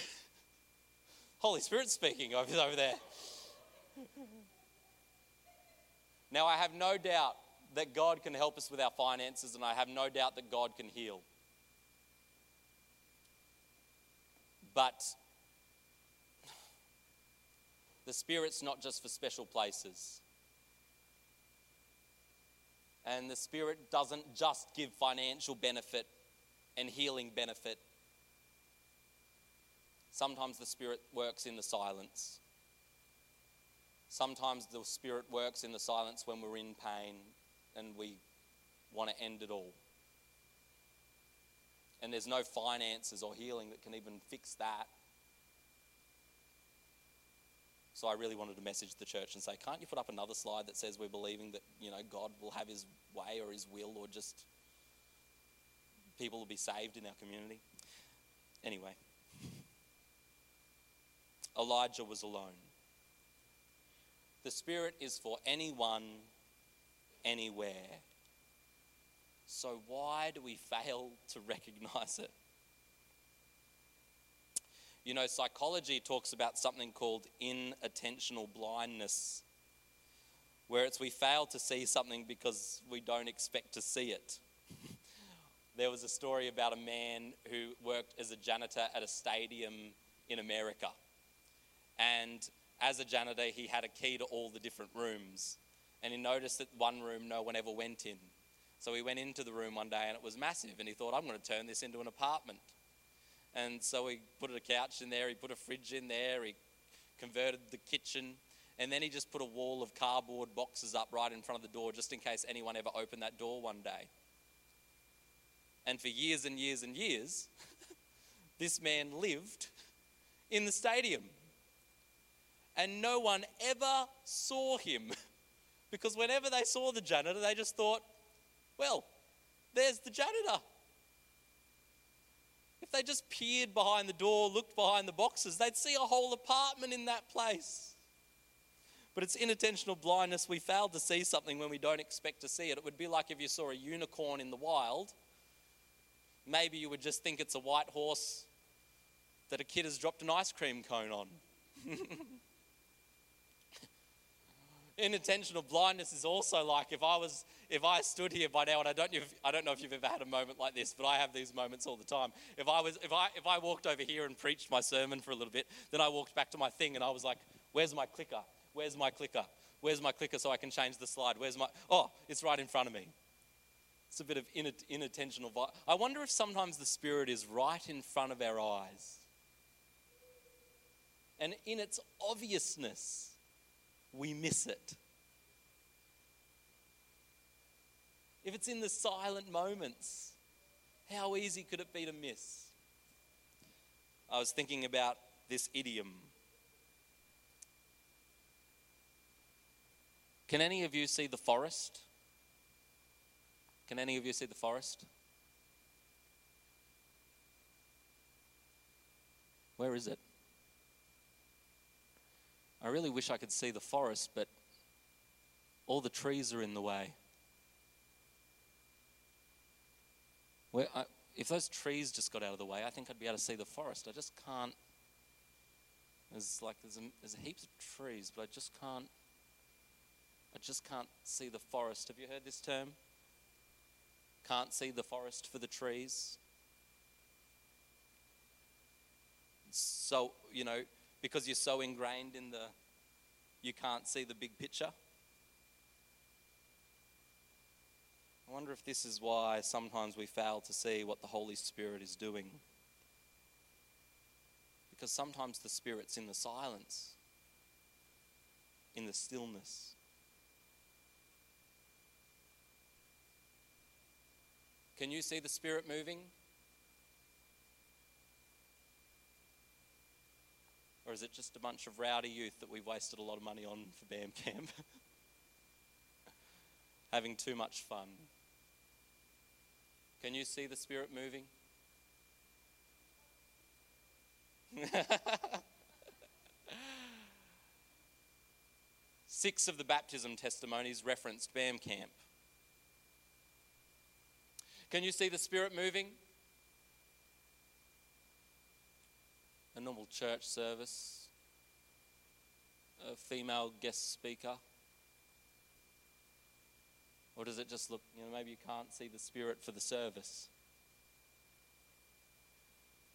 Holy 1.38 1.61
Spirit 1.61 1.90
speaking 1.90 2.35
over 2.35 2.76
there. 2.76 2.95
now, 6.30 6.47
I 6.47 6.57
have 6.57 6.73
no 6.73 6.97
doubt 6.97 7.35
that 7.75 7.95
God 7.95 8.23
can 8.23 8.35
help 8.35 8.57
us 8.59 8.71
with 8.71 8.80
our 8.80 8.90
finances, 8.97 9.54
and 9.54 9.64
I 9.64 9.75
have 9.75 9.88
no 9.88 10.09
doubt 10.09 10.37
that 10.37 10.50
God 10.50 10.76
can 10.76 10.88
heal. 10.88 11.21
But 14.75 15.02
the 18.07 18.12
Spirit's 18.12 18.62
not 18.62 18.80
just 18.80 19.02
for 19.02 19.09
special 19.09 19.45
places. 19.45 20.21
And 23.04 23.30
the 23.30 23.37
Spirit 23.37 23.90
doesn't 23.90 24.35
just 24.35 24.75
give 24.76 24.92
financial 24.92 25.54
benefit 25.54 26.07
and 26.76 26.88
healing 26.88 27.33
benefit. 27.35 27.78
Sometimes 30.11 30.59
the 30.59 30.66
Spirit 30.66 31.00
works 31.12 31.47
in 31.47 31.57
the 31.57 31.62
silence. 31.62 32.40
Sometimes 34.09 34.66
the 34.66 34.85
Spirit 34.85 35.26
works 35.30 35.62
in 35.62 35.73
the 35.73 35.78
silence 35.78 36.25
when 36.26 36.40
we're 36.40 36.57
in 36.57 36.75
pain 36.75 37.16
and 37.76 37.97
we 37.97 38.16
want 38.92 39.11
to 39.11 39.25
end 39.25 39.42
it 39.42 39.50
all. 39.50 39.73
And 42.02 42.12
there's 42.12 42.26
no 42.26 42.42
finances 42.42 43.23
or 43.23 43.35
healing 43.35 43.71
that 43.71 43.83
can 43.83 43.95
even 43.95 44.21
fix 44.28 44.54
that. 44.54 44.88
So 48.00 48.09
I 48.09 48.14
really 48.14 48.35
wanted 48.35 48.57
to 48.57 48.62
message 48.62 48.95
the 48.95 49.04
church 49.04 49.35
and 49.35 49.42
say, 49.42 49.59
can't 49.62 49.78
you 49.78 49.87
put 49.87 49.99
up 49.99 50.09
another 50.09 50.33
slide 50.33 50.66
that 50.69 50.76
says 50.78 50.99
we're 50.99 51.11
believing 51.11 51.52
that, 51.52 51.61
you 51.78 51.90
know, 51.90 51.99
God 52.09 52.30
will 52.40 52.52
have 52.52 52.66
his 52.66 52.87
way 53.12 53.42
or 53.47 53.52
his 53.52 53.66
will 53.71 53.92
or 53.95 54.09
just 54.09 54.47
people 56.19 56.38
will 56.38 56.47
be 56.47 56.57
saved 56.57 56.97
in 56.97 57.04
our 57.04 57.12
community? 57.21 57.61
Anyway, 58.64 58.95
Elijah 61.59 62.02
was 62.02 62.23
alone. 62.23 62.57
The 64.45 64.50
Spirit 64.50 64.95
is 64.99 65.19
for 65.19 65.37
anyone, 65.45 66.04
anywhere. 67.23 67.99
So 69.45 69.83
why 69.87 70.30
do 70.35 70.40
we 70.40 70.57
fail 70.57 71.11
to 71.35 71.40
recognize 71.47 72.19
it? 72.19 72.30
You 75.04 75.14
know, 75.14 75.26
psychology 75.26 75.99
talks 75.99 76.35
about 76.35 76.59
something 76.59 76.92
called 76.92 77.26
inattentional 77.42 78.52
blindness, 78.52 79.42
where 80.69 80.85
it's 80.85 81.00
we 81.00 81.09
fail 81.09 81.47
to 81.47 81.59
see 81.59 81.87
something 81.87 82.26
because 82.28 82.83
we 82.90 83.00
don't 83.00 83.28
expect 83.28 83.73
to 83.75 83.83
see 83.83 84.11
it. 84.11 84.38
there 85.76 85.90
was 85.90 86.04
a 86.04 86.09
story 86.09 86.49
about 86.49 86.75
a 86.75 86.76
man 86.76 87.32
who 87.50 87.71
worked 87.82 88.15
as 88.21 88.30
a 88.30 88.36
janitor 88.36 88.86
at 88.95 89.02
a 89.02 89.08
stadium 89.08 89.73
in 90.28 90.39
America. 90.39 90.89
And 91.99 92.47
as 92.78 93.00
a 93.00 93.04
janitor, 93.04 93.45
he 93.45 93.67
had 93.67 93.84
a 93.84 93.89
key 93.89 94.19
to 94.19 94.25
all 94.25 94.50
the 94.50 94.60
different 94.60 94.91
rooms. 94.95 95.56
And 96.02 96.13
he 96.13 96.19
noticed 96.19 96.58
that 96.58 96.69
one 96.76 97.00
room 97.00 97.26
no 97.26 97.41
one 97.41 97.56
ever 97.56 97.71
went 97.71 98.04
in. 98.04 98.19
So 98.78 98.93
he 98.95 99.00
went 99.02 99.19
into 99.19 99.45
the 99.45 99.52
room 99.52 99.75
one 99.75 99.89
day 99.89 100.04
and 100.08 100.17
it 100.17 100.23
was 100.23 100.36
massive. 100.36 100.75
And 100.78 100.86
he 100.86 100.95
thought, 100.95 101.15
I'm 101.15 101.26
going 101.26 101.39
to 101.39 101.52
turn 101.52 101.67
this 101.67 101.82
into 101.82 102.00
an 102.00 102.06
apartment. 102.06 102.60
And 103.54 103.82
so 103.82 104.06
he 104.08 104.21
put 104.41 104.50
a 104.54 104.60
couch 104.60 105.02
in 105.02 105.10
there, 105.10 105.28
he 105.28 105.34
put 105.34 105.50
a 105.50 105.56
fridge 105.56 105.93
in 105.93 106.08
there, 106.08 106.45
he 106.45 106.54
converted 107.19 107.60
the 107.71 107.76
kitchen, 107.78 108.34
and 108.78 108.91
then 108.91 109.02
he 109.02 109.08
just 109.08 109.30
put 109.30 109.43
a 109.43 109.45
wall 109.45 109.82
of 109.82 109.95
cardboard 109.95 110.54
boxes 110.54 110.95
up 110.95 111.08
right 111.13 111.32
in 111.32 111.43
front 111.43 111.63
of 111.63 111.71
the 111.71 111.76
door 111.76 111.93
just 111.93 112.13
in 112.13 112.19
case 112.19 112.47
anyone 112.49 112.76
ever 112.76 112.91
opened 112.95 113.23
that 113.23 113.39
door 113.39 113.60
one 113.60 113.82
day. 113.82 114.08
And 115.86 116.00
for 116.00 116.08
years 116.08 116.45
and 116.45 116.58
years 116.58 116.82
and 116.82 116.97
years, 116.97 117.49
this 118.58 118.80
man 118.80 119.13
lived 119.13 119.69
in 120.50 120.65
the 120.65 120.73
stadium. 120.73 121.23
And 122.76 123.02
no 123.02 123.19
one 123.19 123.45
ever 123.60 124.06
saw 124.25 124.78
him 124.78 125.10
because 125.91 126.17
whenever 126.17 126.49
they 126.49 126.63
saw 126.65 126.93
the 126.93 127.00
janitor, 127.00 127.41
they 127.41 127.54
just 127.54 127.76
thought, 127.76 128.02
well, 128.78 129.04
there's 129.75 129.99
the 129.99 130.10
janitor. 130.10 130.63
If 132.82 132.90
they 132.90 133.02
just 133.02 133.28
peered 133.28 133.75
behind 133.75 134.08
the 134.08 134.14
door, 134.14 134.49
looked 134.49 134.75
behind 134.75 135.06
the 135.06 135.12
boxes, 135.12 135.58
they'd 135.58 135.76
see 135.76 135.95
a 135.95 135.99
whole 135.99 136.32
apartment 136.32 136.93
in 136.93 137.04
that 137.06 137.28
place. 137.28 137.95
But 139.14 139.25
it's 139.25 139.36
inattentional 139.36 140.00
blindness. 140.00 140.49
We 140.49 140.60
fail 140.60 140.88
to 140.88 141.00
see 141.00 141.25
something 141.25 141.58
when 141.58 141.69
we 141.69 141.78
don't 141.78 142.00
expect 142.00 142.40
to 142.40 142.49
see 142.49 142.71
it. 142.71 142.78
It 142.78 142.84
would 142.84 142.97
be 142.97 143.06
like 143.06 143.30
if 143.30 143.40
you 143.40 143.49
saw 143.49 143.71
a 143.71 143.75
unicorn 143.75 144.40
in 144.40 144.50
the 144.50 144.56
wild. 144.56 145.12
Maybe 146.47 146.78
you 146.78 146.88
would 146.88 147.02
just 147.02 147.23
think 147.23 147.40
it's 147.40 147.54
a 147.54 147.60
white 147.60 147.88
horse 147.90 148.47
that 149.50 149.60
a 149.60 149.64
kid 149.64 149.84
has 149.84 149.99
dropped 149.99 150.23
an 150.23 150.30
ice 150.30 150.52
cream 150.52 150.82
cone 150.82 151.10
on. 151.10 151.26
inattentional 155.00 155.67
blindness 155.67 156.13
is 156.13 156.25
also 156.25 156.65
like 156.65 156.93
if 156.93 157.02
I 157.02 157.17
was 157.17 157.45
if 157.69 157.84
I 157.84 158.00
stood 158.00 158.32
here 158.32 158.49
by 158.49 158.65
now 158.65 158.80
and 158.80 158.89
I 158.89 158.93
don't 158.93 159.13
know 159.13 159.19
if, 159.19 159.34
I 159.45 159.50
don't 159.50 159.65
know 159.65 159.73
if 159.73 159.82
you've 159.82 159.93
ever 159.93 160.06
had 160.06 160.23
a 160.23 160.26
moment 160.26 160.58
like 160.58 160.75
this, 160.75 160.95
but 160.97 161.06
I 161.06 161.17
have 161.17 161.32
these 161.32 161.54
moments 161.54 161.86
all 161.86 161.97
the 161.97 162.04
time. 162.04 162.30
If 162.56 162.69
I 162.69 162.80
was 162.80 162.99
if 163.02 163.13
I 163.13 163.28
if 163.36 163.47
I 163.47 163.58
walked 163.58 163.86
over 163.86 164.02
here 164.02 164.26
and 164.26 164.36
preached 164.36 164.71
my 164.71 164.80
sermon 164.80 165.21
for 165.21 165.30
a 165.30 165.34
little 165.34 165.52
bit, 165.52 165.67
then 165.91 166.00
I 166.00 166.08
walked 166.08 166.34
back 166.34 166.50
to 166.50 166.58
my 166.58 166.71
thing 166.71 166.95
and 166.95 167.04
I 167.04 167.10
was 167.10 167.25
like, 167.25 167.39
"Where's 167.73 167.95
my 167.95 168.06
clicker? 168.06 168.43
Where's 168.73 168.97
my 168.97 169.10
clicker? 169.10 169.45
Where's 169.80 170.02
my 170.02 170.13
clicker 170.13 170.39
so 170.39 170.50
I 170.50 170.56
can 170.56 170.71
change 170.71 170.99
the 170.99 171.06
slide? 171.06 171.36
Where's 171.39 171.58
my 171.58 171.67
Oh, 171.91 172.10
it's 172.28 172.43
right 172.43 172.58
in 172.58 172.67
front 172.67 172.89
of 172.89 172.95
me." 172.95 173.08
It's 174.08 174.19
a 174.19 174.25
bit 174.25 174.36
of 174.36 174.45
inattentional. 174.54 175.52
I 175.86 175.95
wonder 175.95 176.21
if 176.23 176.30
sometimes 176.30 176.78
the 176.78 176.84
spirit 176.84 177.28
is 177.28 177.47
right 177.47 177.89
in 177.89 178.02
front 178.02 178.32
of 178.32 178.43
our 178.43 178.58
eyes. 178.58 179.21
And 181.39 181.54
in 181.65 181.78
its 181.78 182.00
obviousness, 182.21 183.29
we 184.12 184.34
miss 184.34 184.66
it. 184.66 184.94
If 188.44 188.54
it's 188.54 188.68
in 188.68 188.80
the 188.80 188.88
silent 188.88 189.50
moments, 189.50 190.32
how 191.10 191.36
easy 191.36 191.62
could 191.62 191.80
it 191.80 191.92
be 191.92 192.06
to 192.06 192.12
miss? 192.12 192.66
I 194.30 194.38
was 194.38 194.52
thinking 194.52 194.84
about 194.84 195.18
this 195.49 195.68
idiom. 195.75 196.14
Can 200.49 200.60
any 200.60 200.84
of 200.84 200.94
you 200.94 201.06
see 201.06 201.26
the 201.26 201.36
forest? 201.36 202.00
Can 203.88 203.99
any 203.99 204.16
of 204.16 204.25
you 204.25 204.32
see 204.32 204.46
the 204.46 204.54
forest? 204.54 205.04
Where 209.76 209.94
is 209.94 210.06
it? 210.06 210.18
I 212.82 212.88
really 212.88 213.10
wish 213.10 213.30
I 213.30 213.36
could 213.36 213.52
see 213.52 213.71
the 213.71 213.80
forest, 213.80 214.30
but 214.34 214.49
all 215.86 216.00
the 216.00 216.08
trees 216.08 216.52
are 216.54 216.62
in 216.62 216.75
the 216.75 216.80
way. 216.80 217.12
Where 220.71 220.86
I, 220.95 221.04
if 221.36 221.49
those 221.49 221.69
trees 221.69 222.12
just 222.12 222.32
got 222.32 222.43
out 222.43 222.52
of 222.52 222.58
the 222.58 222.64
way, 222.64 222.84
I 222.86 222.90
think 222.90 223.08
I'd 223.10 223.19
be 223.19 223.26
able 223.26 223.36
to 223.36 223.43
see 223.43 223.56
the 223.56 223.64
forest. 223.64 224.06
I 224.08 224.12
just 224.12 224.32
can't. 224.47 224.75
There's 226.30 226.60
like 226.62 226.76
there's 226.82 226.97
a, 226.97 227.00
there's 227.21 227.36
heaps 227.43 227.64
of 227.64 227.69
trees, 227.97 228.32
but 228.34 228.43
I 228.43 228.47
just 228.52 228.73
can't. 228.80 229.08
I 230.54 230.58
just 230.60 230.88
can't 230.88 231.08
see 231.25 231.49
the 231.49 231.58
forest. 231.58 232.08
Have 232.08 232.19
you 232.19 232.26
heard 232.30 232.45
this 232.45 232.60
term? 232.60 232.90
Can't 234.49 234.73
see 234.73 234.90
the 234.90 235.02
forest 235.02 235.50
for 235.50 235.58
the 235.58 235.66
trees. 235.66 236.38
So 239.71 240.32
you 240.52 240.64
know, 240.64 240.80
because 241.23 241.47
you're 241.47 241.54
so 241.54 241.80
ingrained 241.80 242.35
in 242.35 242.50
the, 242.50 242.67
you 243.63 243.73
can't 243.73 244.09
see 244.09 244.25
the 244.25 244.35
big 244.35 244.59
picture. 244.59 244.91
I 248.49 248.52
wonder 248.52 248.73
if 248.73 248.85
this 248.85 249.04
is 249.04 249.21
why 249.21 249.61
sometimes 249.61 250.17
we 250.17 250.26
fail 250.26 250.61
to 250.63 250.73
see 250.73 251.04
what 251.04 251.21
the 251.21 251.28
Holy 251.28 251.54
Spirit 251.54 252.02
is 252.02 252.17
doing. 252.17 252.50
Because 254.91 255.13
sometimes 255.13 255.61
the 255.61 255.69
Spirit's 255.69 256.17
in 256.17 256.26
the 256.26 256.35
silence, 256.35 257.13
in 258.97 259.06
the 259.06 259.13
stillness. 259.13 259.95
Can 264.99 265.11
you 265.11 265.23
see 265.23 265.39
the 265.41 265.49
Spirit 265.49 265.87
moving? 265.89 266.19
Or 271.10 271.12
is 271.12 271.23
it 271.25 271.32
just 271.32 271.56
a 271.56 271.58
bunch 271.58 271.88
of 271.88 271.99
rowdy 271.99 272.28
youth 272.28 272.52
that 272.60 272.70
we've 272.70 272.86
wasted 272.86 273.18
a 273.18 273.23
lot 273.23 273.36
of 273.36 273.42
money 273.42 273.64
on 273.64 273.86
for 273.99 274.04
BAM 274.04 274.30
camp? 274.30 274.68
Having 277.12 277.34
too 277.34 277.56
much 277.56 277.82
fun. 277.82 278.06
Can 280.23 280.36
you 280.36 280.44
see 280.44 280.68
the 280.68 280.76
Spirit 280.76 281.10
moving? 281.12 281.42
Six 289.26 289.66
of 289.66 289.78
the 289.78 289.84
baptism 289.84 290.36
testimonies 290.36 291.04
referenced 291.04 291.52
BAM 291.52 291.78
camp. 291.78 292.12
Can 294.92 295.02
you 295.02 295.10
see 295.10 295.28
the 295.28 295.38
Spirit 295.38 295.75
moving? 295.75 296.10
A 299.80 299.82
normal 299.82 300.06
church 300.10 300.47
service, 300.47 301.28
a 303.10 303.16
female 303.16 303.73
guest 303.80 304.12
speaker. 304.12 304.56
Or 307.34 307.47
does 307.47 307.58
it 307.58 307.66
just 307.66 307.90
look, 307.90 308.02
you 308.14 308.23
know, 308.23 308.28
maybe 308.30 308.50
you 308.50 308.58
can't 308.66 308.93
see 308.93 309.08
the 309.08 309.19
Spirit 309.19 309.62
for 309.62 309.73
the 309.73 309.80
service? 309.80 310.50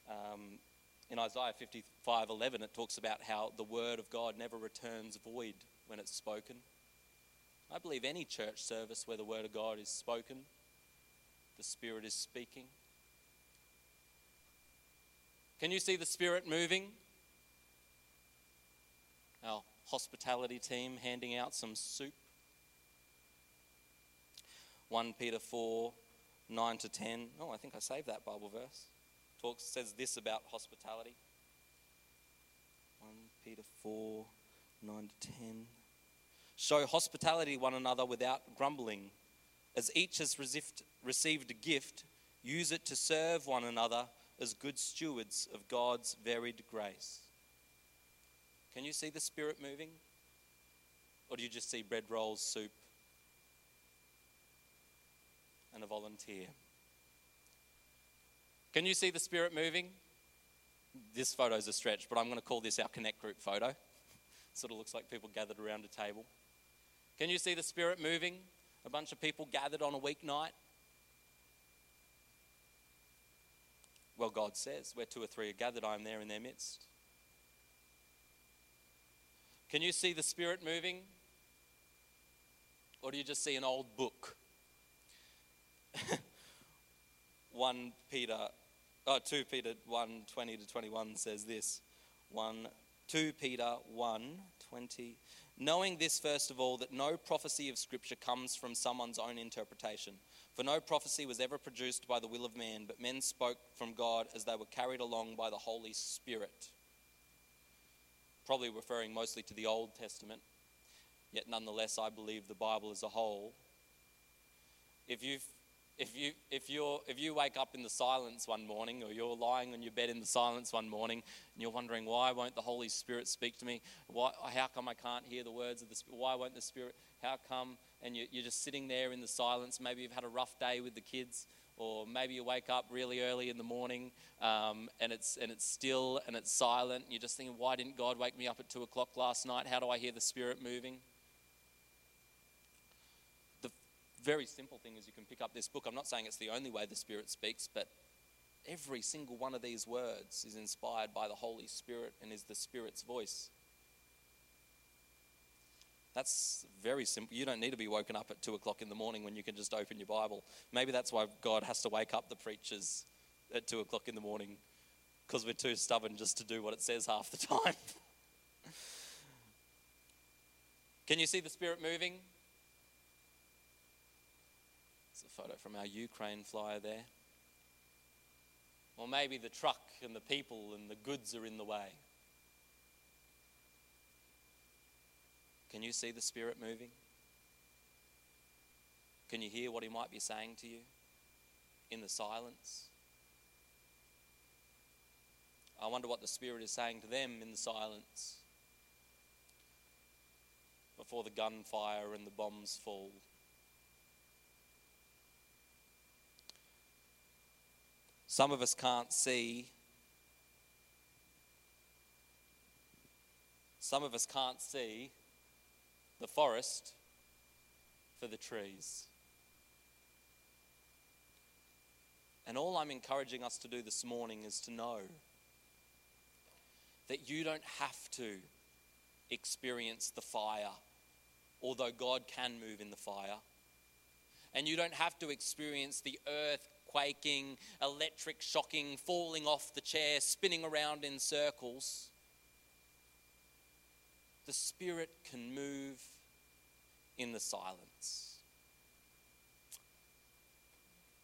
Um, 0.10 0.58
in 1.12 1.20
Isaiah 1.20 1.54
55 1.56 2.32
11, 2.32 2.64
it 2.64 2.74
talks 2.74 2.98
about 2.98 3.22
how 3.22 3.54
the 3.58 3.64
word 3.64 4.00
of 4.00 4.10
God 4.10 4.36
never 4.36 4.58
returns 4.58 5.20
void 5.24 5.54
when 5.86 6.00
it's 6.00 6.16
spoken. 6.16 6.56
I 7.72 7.78
believe 7.78 8.04
any 8.04 8.26
church 8.26 8.64
service 8.64 9.04
where 9.06 9.18
the 9.18 9.24
word 9.24 9.46
of 9.46 9.54
God 9.54 9.78
is 9.78 9.90
spoken 9.90 10.38
the 11.58 11.64
Spirit 11.64 12.06
is 12.06 12.14
speaking. 12.14 12.66
Can 15.60 15.72
you 15.72 15.80
see 15.80 15.96
the 15.96 16.06
Spirit 16.06 16.48
moving? 16.48 16.88
Our 19.44 19.64
hospitality 19.86 20.60
team 20.60 20.98
handing 21.02 21.38
out 21.38 21.56
some 21.56 21.76
soup. 21.76 22.14
1 24.90 25.14
Peter 25.18 25.40
4 25.40 25.94
9 26.48 26.78
to 26.78 26.90
10. 26.90 27.28
Oh, 27.40 27.50
I 27.52 27.58
think 27.58 27.74
I 27.76 27.80
saved 27.80 28.08
that 28.08 28.24
Bible 28.26 28.50
verse. 28.50 28.86
Talks 29.42 29.64
says 29.64 29.94
this 29.94 30.18
about 30.18 30.42
hospitality. 30.52 31.16
1 33.00 33.12
Peter 33.44 33.64
4 33.82 34.26
9 34.84 35.10
to 35.22 35.28
10. 35.40 35.66
Show 36.58 36.86
hospitality 36.86 37.58
one 37.58 37.74
another 37.74 38.06
without 38.06 38.56
grumbling. 38.56 39.12
As 39.76 39.90
each 39.96 40.20
has 40.20 40.38
received 41.04 41.52
a 41.52 41.54
gift, 41.54 42.04
use 42.44 42.72
it 42.72 42.86
to 42.86 42.96
serve 42.96 43.48
one 43.48 43.64
another 43.64 44.06
as 44.40 44.54
good 44.54 44.78
stewards 44.78 45.48
of 45.54 45.68
God's 45.68 46.16
varied 46.24 46.64
grace. 46.70 47.20
Can 48.74 48.84
you 48.84 48.94
see 48.94 49.10
the 49.10 49.20
Spirit 49.20 49.58
moving? 49.62 49.90
Or 51.30 51.38
do 51.38 51.44
you 51.44 51.50
just 51.50 51.72
see 51.72 51.82
bread 51.82 52.04
rolls, 52.10 52.42
soup, 52.42 52.72
and 55.74 55.84
a 55.84 55.88
volunteer? 55.88 56.48
Can 58.74 58.86
you 58.86 58.94
see 58.94 59.10
the 59.10 59.20
Spirit 59.20 59.56
moving? 59.56 59.88
This 61.16 61.34
photo 61.34 61.56
is 61.56 61.68
a 61.68 61.74
stretch, 61.74 62.08
but 62.10 62.18
I'm 62.18 62.26
going 62.26 62.38
to 62.38 62.46
call 62.46 62.62
this 62.62 62.78
our 62.80 62.90
Connect 62.90 63.20
Group 63.20 63.40
photo. 63.40 63.68
sort 64.54 64.72
of 64.72 64.78
looks 64.78 64.94
like 64.94 65.10
people 65.10 65.30
gathered 65.34 65.60
around 65.60 65.86
a 65.86 65.88
table. 65.88 66.26
Can 67.18 67.30
you 67.30 67.38
see 67.38 67.54
the 67.56 67.64
Spirit 67.64 68.02
moving? 68.02 68.36
A 68.86 68.90
bunch 68.90 69.12
of 69.12 69.22
people 69.22 69.48
gathered 69.52 69.82
on 69.82 69.94
a 69.94 70.00
weeknight. 70.00 70.52
Well, 74.18 74.30
God 74.30 74.56
says, 74.56 74.92
where 74.96 75.06
two 75.06 75.22
or 75.22 75.28
three 75.28 75.50
are 75.50 75.54
gathered, 75.54 75.84
I 75.84 75.96
am 75.96 76.04
there 76.04 76.22
in 76.22 76.28
their 76.28 76.40
midst. 76.40 76.86
Can 79.70 79.82
you 79.82 79.92
see 79.92 80.14
the 80.14 80.24
Spirit 80.24 80.64
moving? 80.64 81.02
Or 83.02 83.12
do 83.12 83.18
you 83.18 83.24
just 83.24 83.44
see 83.44 83.56
an 83.56 83.64
old 83.64 83.98
book? 83.98 84.38
1 87.52 87.94
Peter, 88.10 88.38
oh, 89.08 89.20
2 89.24 89.44
Peter 89.46 89.74
1 89.86 90.22
20 90.32 90.58
to 90.58 90.68
21 90.68 91.16
says 91.16 91.44
this. 91.44 91.82
1, 92.30 92.68
2 93.08 93.34
Peter 93.34 93.76
1 93.88 94.38
20 94.70 95.18
Knowing 95.58 95.98
this, 95.98 96.20
first 96.20 96.52
of 96.52 96.60
all, 96.60 96.78
that 96.78 96.92
no 96.92 97.16
prophecy 97.16 97.70
of 97.70 97.78
Scripture 97.78 98.16
comes 98.16 98.56
from 98.56 98.76
someone's 98.76 99.18
own 99.18 99.38
interpretation. 99.38 100.16
For 100.56 100.64
no 100.64 100.80
prophecy 100.80 101.26
was 101.26 101.42
ever 101.42 101.58
produced 101.58 102.08
by 102.08 102.22
the 102.22 102.28
will 102.28 102.46
of 102.46 102.56
man, 102.56 102.86
but 102.88 103.02
men 103.02 103.20
spoke 103.20 103.58
from 103.78 103.94
God 103.94 104.28
as 104.34 104.46
they 104.46 104.56
were 104.56 104.66
carried 104.66 105.02
along 105.02 105.36
by 105.36 105.50
the 105.50 105.58
Holy 105.58 105.92
Spirit. 105.92 106.72
Probably 108.46 108.70
referring 108.70 109.14
mostly 109.14 109.44
to 109.44 109.54
the 109.54 109.66
Old 109.66 109.96
Testament, 109.96 110.42
yet 111.34 111.46
nonetheless, 111.50 112.00
I 112.02 112.10
believe 112.10 112.48
the 112.48 112.56
Bible 112.56 112.92
as 112.92 113.04
a 113.04 113.10
whole. 113.10 113.54
If 115.08 115.22
you've 115.22 115.44
if 115.98 116.16
you 116.16 116.32
if 116.52 116.70
you're, 116.70 117.02
if 117.08 117.20
you 117.20 117.34
wake 117.34 117.58
up 117.58 117.74
in 117.74 117.84
the 117.84 117.90
silence 117.90 118.48
one 118.48 118.66
morning 118.66 119.04
or 119.04 119.12
you're 119.12 119.36
lying 119.36 119.74
on 119.74 119.82
your 119.82 119.92
bed 119.92 120.10
in 120.10 120.20
the 120.20 120.26
silence 120.26 120.74
one 120.74 120.90
morning 120.90 121.24
and 121.54 121.62
you're 121.62 121.72
wondering 121.72 122.06
why 122.06 122.32
won't 122.32 122.54
the 122.56 122.62
holy 122.62 122.90
spirit 122.90 123.28
speak 123.30 123.58
to 123.58 123.66
me 123.66 123.82
why 124.08 124.32
how 124.54 124.68
come 124.68 124.90
i 124.90 124.94
can't 124.94 125.26
hear 125.26 125.42
the 125.42 125.52
words 125.52 125.82
of 125.82 125.88
the 125.88 125.96
spirit 125.96 126.18
why 126.18 126.36
won't 126.36 126.54
the 126.54 126.62
spirit 126.62 126.96
how 127.22 127.38
come 127.48 127.78
and 128.02 128.16
you, 128.16 128.26
you're 128.32 128.44
just 128.44 128.64
sitting 128.64 128.88
there 128.88 129.12
in 129.12 129.22
the 129.22 129.28
silence 129.28 129.80
maybe 129.80 130.02
you've 130.02 130.12
had 130.12 130.24
a 130.24 130.30
rough 130.30 130.58
day 130.60 130.82
with 130.82 130.96
the 130.96 131.02
kids 131.02 131.48
or 131.78 132.08
maybe 132.08 132.34
you 132.34 132.44
wake 132.44 132.70
up 132.70 132.86
really 132.90 133.22
early 133.22 133.50
in 133.50 133.58
the 133.58 133.64
morning 133.64 134.12
um, 134.42 134.90
and 135.00 135.12
it's 135.12 135.38
and 135.42 135.52
it's 135.52 135.66
still 135.66 136.20
and 136.28 136.36
it's 136.36 136.52
silent 136.52 137.06
you're 137.10 137.20
just 137.20 137.38
thinking 137.38 137.56
why 137.58 137.76
didn't 137.76 137.98
god 137.98 138.18
wake 138.18 138.38
me 138.38 138.48
up 138.48 138.60
at 138.60 138.70
two 138.70 138.84
o'clock 138.84 139.16
last 139.18 139.46
night 139.46 139.68
how 139.68 139.80
do 139.80 139.90
i 139.90 139.98
hear 139.98 140.12
the 140.12 140.22
spirit 140.22 140.62
moving 140.64 140.98
The 143.62 143.72
very 144.24 144.46
simple 144.46 144.80
thing 144.80 144.98
is 144.98 145.06
you 145.06 145.14
can 145.14 145.26
pick 145.26 145.42
up 145.42 145.54
this 145.54 145.68
book. 145.68 145.86
I'm 145.88 145.96
not 145.96 146.08
saying 146.08 146.26
it's 146.26 146.38
the 146.38 146.50
only 146.50 146.72
way 146.72 146.86
the 146.86 146.96
Spirit 146.96 147.30
speaks, 147.30 147.70
but 147.72 147.88
every 148.68 149.02
single 149.02 149.38
one 149.38 149.54
of 149.54 149.62
these 149.62 149.88
words 149.88 150.46
is 150.46 150.56
inspired 150.56 151.14
by 151.14 151.28
the 151.28 151.36
Holy 151.36 151.68
Spirit 151.68 152.14
and 152.22 152.32
is 152.32 152.44
the 152.44 152.56
Spirit's 152.56 153.04
voice. 153.04 153.50
That's 156.16 156.66
very 156.82 157.04
simple. 157.04 157.36
You 157.36 157.46
don't 157.46 157.60
need 157.60 157.72
to 157.72 157.78
be 157.78 157.90
woken 157.90 158.16
up 158.16 158.32
at 158.32 158.42
two 158.42 158.56
o'clock 158.56 158.82
in 158.82 158.88
the 158.88 158.96
morning 158.96 159.26
when 159.26 159.36
you 159.36 159.44
can 159.44 159.56
just 159.56 159.74
open 159.74 159.98
your 159.98 160.08
Bible. 160.08 160.46
Maybe 160.72 160.94
that's 160.94 161.12
why 161.12 161.28
God 161.42 161.64
has 161.64 161.82
to 161.82 161.90
wake 161.90 162.14
up 162.14 162.30
the 162.30 162.38
preachers 162.38 163.06
at 163.54 163.68
two 163.68 163.82
o'clock 163.82 164.08
in 164.08 164.16
the 164.16 164.22
morning 164.22 164.56
because 165.28 165.46
we're 165.46 165.54
too 165.54 165.76
stubborn 165.76 166.16
just 166.16 166.38
to 166.38 166.46
do 166.46 166.64
what 166.64 166.74
it 166.74 166.82
says 166.82 167.06
half 167.06 167.30
the 167.32 167.38
time. 167.48 167.74
can 171.06 171.20
you 171.20 171.28
see 171.28 171.42
the 171.42 171.50
Spirit 171.50 171.80
moving? 171.82 172.14
It's 175.12 175.24
a 175.24 175.42
photo 175.42 175.56
from 175.62 175.76
our 175.76 175.86
Ukraine 175.86 176.44
flyer 176.44 176.80
there. 176.80 177.04
Or 178.96 179.06
maybe 179.06 179.38
the 179.38 179.50
truck 179.50 179.82
and 180.02 180.16
the 180.16 180.22
people 180.22 180.74
and 180.76 180.90
the 180.90 180.96
goods 180.96 181.36
are 181.36 181.46
in 181.46 181.58
the 181.58 181.66
way. 181.66 181.88
Can 185.76 185.84
you 185.84 185.92
see 185.92 186.12
the 186.12 186.22
Spirit 186.22 186.56
moving? 186.58 186.88
Can 189.28 189.42
you 189.42 189.50
hear 189.50 189.72
what 189.72 189.84
He 189.84 189.90
might 189.90 190.10
be 190.10 190.20
saying 190.20 190.56
to 190.62 190.68
you 190.68 190.80
in 191.92 192.00
the 192.00 192.08
silence? 192.08 192.86
I 195.84 195.88
wonder 195.88 196.08
what 196.08 196.22
the 196.22 196.28
Spirit 196.28 196.64
is 196.64 196.72
saying 196.72 197.02
to 197.02 197.08
them 197.08 197.42
in 197.42 197.52
the 197.52 197.58
silence 197.58 198.38
before 200.98 201.26
the 201.26 201.30
gunfire 201.30 202.14
and 202.14 202.26
the 202.26 202.32
bombs 202.32 202.80
fall. 202.82 203.12
Some 208.28 208.54
of 208.54 208.62
us 208.62 208.74
can't 208.74 209.12
see. 209.12 209.72
Some 213.82 214.04
of 214.04 214.14
us 214.14 214.26
can't 214.26 214.62
see 214.62 215.12
the 216.20 216.28
forest 216.28 216.94
for 218.20 218.28
the 218.28 218.38
trees. 218.38 219.06
And 222.48 222.58
all 222.58 222.78
I'm 222.78 222.92
encouraging 222.92 223.44
us 223.44 223.58
to 223.60 223.68
do 223.68 223.82
this 223.82 224.06
morning 224.06 224.44
is 224.44 224.62
to 224.62 224.72
know 224.72 225.00
that 227.08 227.30
you 227.30 227.44
don't 227.44 227.64
have 227.80 228.10
to 228.12 228.38
experience 229.30 230.12
the 230.12 230.22
fire, 230.22 230.72
although 231.62 231.92
God 231.92 232.24
can 232.28 232.60
move 232.60 232.82
in 232.82 232.90
the 232.92 232.96
fire. 232.96 233.38
And 234.54 234.68
you 234.68 234.78
don't 234.78 234.94
have 234.94 235.18
to 235.20 235.30
experience 235.30 236.02
the 236.02 236.20
earth 236.28 236.70
quaking, 236.86 237.58
electric 237.82 238.42
shocking, 238.42 238.96
falling 238.96 239.46
off 239.46 239.74
the 239.74 239.82
chair, 239.82 240.22
spinning 240.22 240.64
around 240.64 241.04
in 241.04 241.20
circles. 241.20 242.10
The 244.46 244.54
Spirit 244.54 245.10
can 245.30 245.54
move 245.54 246.02
in 247.18 247.32
the 247.32 247.40
silence. 247.40 248.40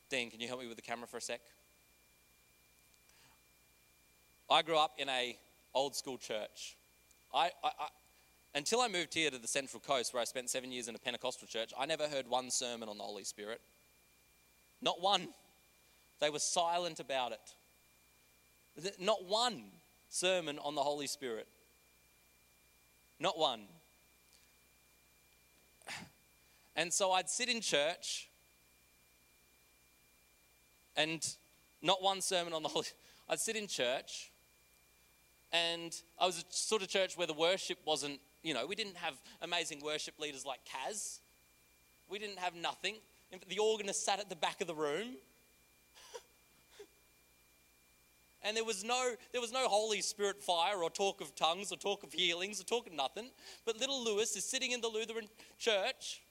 Dean, 0.09 0.29
can 0.29 0.41
you 0.41 0.47
help 0.47 0.59
me 0.59 0.67
with 0.67 0.75
the 0.75 0.81
camera 0.81 1.07
for 1.07 1.17
a 1.17 1.21
sec? 1.21 1.41
I 4.49 4.61
grew 4.61 4.77
up 4.77 4.91
in 4.97 5.07
a 5.07 5.37
old 5.73 5.95
school 5.95 6.17
church. 6.17 6.75
I, 7.33 7.51
I, 7.63 7.67
I, 7.79 7.87
until 8.53 8.81
I 8.81 8.89
moved 8.89 9.13
here 9.13 9.31
to 9.31 9.37
the 9.37 9.47
Central 9.47 9.79
Coast, 9.79 10.13
where 10.13 10.21
I 10.21 10.25
spent 10.25 10.49
seven 10.49 10.71
years 10.71 10.89
in 10.89 10.95
a 10.95 10.99
Pentecostal 10.99 11.47
church, 11.47 11.71
I 11.79 11.85
never 11.85 12.07
heard 12.07 12.27
one 12.27 12.51
sermon 12.51 12.89
on 12.89 12.97
the 12.97 13.03
Holy 13.03 13.23
Spirit. 13.23 13.61
Not 14.81 14.99
one. 15.01 15.29
They 16.19 16.29
were 16.29 16.39
silent 16.39 16.99
about 16.99 17.31
it. 17.31 18.95
Not 18.99 19.25
one 19.25 19.63
sermon 20.09 20.59
on 20.59 20.75
the 20.75 20.81
Holy 20.81 21.07
Spirit. 21.07 21.47
Not 23.21 23.37
one. 23.37 23.67
And 26.75 26.91
so 26.91 27.11
I'd 27.11 27.29
sit 27.29 27.49
in 27.49 27.61
church 27.61 28.31
and 30.95 31.23
not 31.83 32.01
one 32.01 32.21
sermon 32.21 32.51
on 32.51 32.63
the 32.63 32.69
Holy 32.69 32.87
I'd 33.29 33.39
sit 33.39 33.55
in 33.55 33.67
church 33.67 34.31
and 35.51 35.95
I 36.17 36.25
was 36.25 36.39
a 36.39 36.43
sort 36.49 36.81
of 36.81 36.87
church 36.87 37.15
where 37.15 37.27
the 37.27 37.33
worship 37.33 37.77
wasn't, 37.85 38.19
you 38.41 38.55
know, 38.55 38.65
we 38.65 38.73
didn't 38.73 38.97
have 38.97 39.13
amazing 39.43 39.81
worship 39.85 40.19
leaders 40.19 40.43
like 40.43 40.61
Kaz. 40.65 41.19
We 42.09 42.17
didn't 42.17 42.39
have 42.39 42.55
nothing. 42.55 42.95
The 43.47 43.59
organist 43.59 44.03
sat 44.03 44.19
at 44.19 44.29
the 44.29 44.35
back 44.35 44.61
of 44.61 44.67
the 44.67 44.73
room. 44.73 45.17
And 48.43 48.57
there 48.57 48.63
was 48.63 48.83
no 48.83 49.13
there 49.31 49.41
was 49.41 49.51
no 49.51 49.67
Holy 49.67 50.01
Spirit 50.01 50.41
fire 50.41 50.77
or 50.77 50.89
talk 50.89 51.21
of 51.21 51.35
tongues 51.35 51.71
or 51.71 51.77
talk 51.77 52.03
of 52.03 52.13
healings 52.13 52.59
or 52.59 52.63
talk 52.63 52.87
of 52.87 52.93
nothing. 52.93 53.29
But 53.65 53.79
little 53.79 54.03
Lewis 54.03 54.35
is 54.35 54.43
sitting 54.43 54.71
in 54.71 54.81
the 54.81 54.87
Lutheran 54.87 55.27
church. 55.57 56.21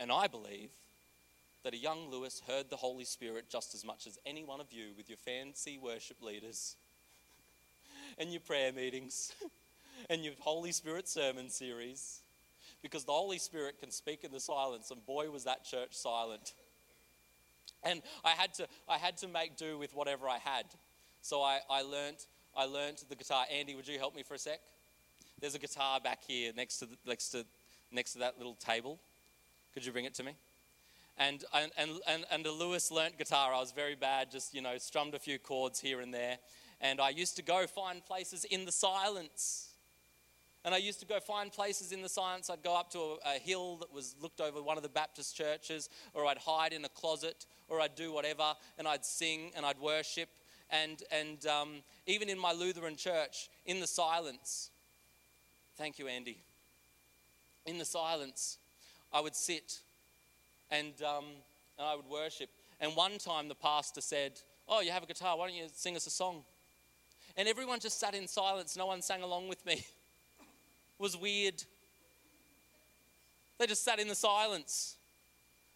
And 0.00 0.12
I 0.12 0.28
believe 0.28 0.70
that 1.64 1.74
a 1.74 1.76
young 1.76 2.08
Lewis 2.08 2.40
heard 2.46 2.70
the 2.70 2.76
Holy 2.76 3.04
Spirit 3.04 3.50
just 3.50 3.74
as 3.74 3.84
much 3.84 4.06
as 4.06 4.16
any 4.24 4.44
one 4.44 4.60
of 4.60 4.72
you 4.72 4.90
with 4.96 5.08
your 5.08 5.18
fancy 5.18 5.76
worship 5.76 6.22
leaders 6.22 6.76
and 8.18 8.30
your 8.30 8.40
prayer 8.40 8.72
meetings 8.72 9.32
and 10.10 10.24
your 10.24 10.34
Holy 10.38 10.72
Spirit 10.72 11.08
sermon 11.08 11.50
series. 11.50 12.22
Because 12.80 13.04
the 13.04 13.12
Holy 13.12 13.38
Spirit 13.38 13.80
can 13.80 13.90
speak 13.90 14.22
in 14.22 14.30
the 14.30 14.38
silence, 14.38 14.92
and 14.92 15.04
boy, 15.04 15.30
was 15.30 15.44
that 15.44 15.64
church 15.64 15.94
silent. 15.94 16.54
And 17.82 18.02
I 18.24 18.30
had 18.30 18.54
to, 18.54 18.66
I 18.88 18.98
had 18.98 19.16
to 19.18 19.28
make 19.28 19.56
do 19.56 19.78
with 19.78 19.94
whatever 19.94 20.28
I 20.28 20.38
had. 20.38 20.66
So 21.20 21.42
I, 21.42 21.60
I 21.70 21.82
learned 21.82 22.18
I 22.56 22.64
learned 22.64 23.04
the 23.08 23.14
guitar. 23.14 23.44
Andy, 23.52 23.76
would 23.76 23.86
you 23.86 23.98
help 23.98 24.16
me 24.16 24.22
for 24.22 24.34
a 24.34 24.38
sec? 24.38 24.60
There's 25.40 25.54
a 25.54 25.60
guitar 25.60 26.00
back 26.00 26.24
here 26.26 26.52
next 26.56 26.78
to, 26.78 26.86
the, 26.86 26.96
next 27.06 27.28
to, 27.28 27.44
next 27.92 28.14
to 28.14 28.18
that 28.20 28.38
little 28.38 28.54
table. 28.54 28.98
Could 29.72 29.86
you 29.86 29.92
bring 29.92 30.06
it 30.06 30.14
to 30.14 30.24
me? 30.24 30.32
and, 31.18 31.44
and, 31.52 32.00
and, 32.06 32.24
and 32.30 32.44
the 32.44 32.52
Lewis 32.52 32.90
learnt 32.90 33.18
guitar. 33.18 33.52
I 33.52 33.58
was 33.58 33.72
very 33.72 33.94
bad, 33.94 34.30
just, 34.30 34.54
you 34.54 34.62
know, 34.62 34.78
strummed 34.78 35.14
a 35.14 35.18
few 35.18 35.38
chords 35.38 35.80
here 35.80 36.00
and 36.00 36.14
there. 36.14 36.38
And 36.80 37.00
I 37.00 37.10
used 37.10 37.36
to 37.36 37.42
go 37.42 37.66
find 37.66 38.04
places 38.04 38.44
in 38.44 38.64
the 38.64 38.72
silence. 38.72 39.67
And 40.68 40.74
I 40.74 40.78
used 40.80 41.00
to 41.00 41.06
go 41.06 41.18
find 41.18 41.50
places 41.50 41.92
in 41.92 42.02
the 42.02 42.10
silence. 42.10 42.50
I'd 42.50 42.62
go 42.62 42.76
up 42.76 42.90
to 42.90 42.98
a, 42.98 43.36
a, 43.36 43.38
hill 43.38 43.78
that 43.78 43.90
was 43.90 44.14
looked 44.20 44.38
over 44.38 44.62
one 44.62 44.76
of 44.76 44.82
the 44.82 44.90
Baptist 44.90 45.34
churches, 45.34 45.88
or 46.12 46.26
I'd 46.26 46.36
hide 46.36 46.74
in 46.74 46.84
a 46.84 46.90
closet, 46.90 47.46
or 47.70 47.80
I'd 47.80 47.94
do 47.94 48.12
whatever, 48.12 48.52
and 48.76 48.86
I'd 48.86 49.02
sing 49.02 49.50
and 49.56 49.64
I'd 49.64 49.78
worship. 49.80 50.28
And, 50.68 51.02
and 51.10 51.46
um, 51.46 51.76
even 52.06 52.28
in 52.28 52.38
my 52.38 52.52
Lutheran 52.52 52.96
church, 52.96 53.48
in 53.64 53.80
the 53.80 53.86
silence, 53.86 54.68
thank 55.78 55.98
you, 55.98 56.06
Andy. 56.06 56.42
In 57.64 57.78
the 57.78 57.86
silence, 57.86 58.58
I 59.10 59.22
would 59.22 59.34
sit 59.34 59.80
and, 60.70 60.92
um, 61.00 61.24
and 61.78 61.88
I 61.88 61.96
would 61.96 62.10
worship. 62.10 62.50
And 62.78 62.94
one 62.94 63.16
time 63.16 63.48
the 63.48 63.54
pastor 63.54 64.02
said, 64.02 64.38
Oh, 64.68 64.82
you 64.82 64.90
have 64.90 65.02
a 65.02 65.06
guitar, 65.06 65.38
why 65.38 65.48
don't 65.48 65.56
you 65.56 65.68
sing 65.72 65.96
us 65.96 66.06
a 66.06 66.10
song? 66.10 66.44
And 67.38 67.48
everyone 67.48 67.80
just 67.80 67.98
sat 67.98 68.14
in 68.14 68.28
silence, 68.28 68.76
no 68.76 68.84
one 68.84 69.00
sang 69.00 69.22
along 69.22 69.48
with 69.48 69.64
me. 69.64 69.86
was 70.98 71.16
weird. 71.16 71.62
They 73.58 73.66
just 73.66 73.84
sat 73.84 73.98
in 73.98 74.08
the 74.08 74.14
silence. 74.14 74.96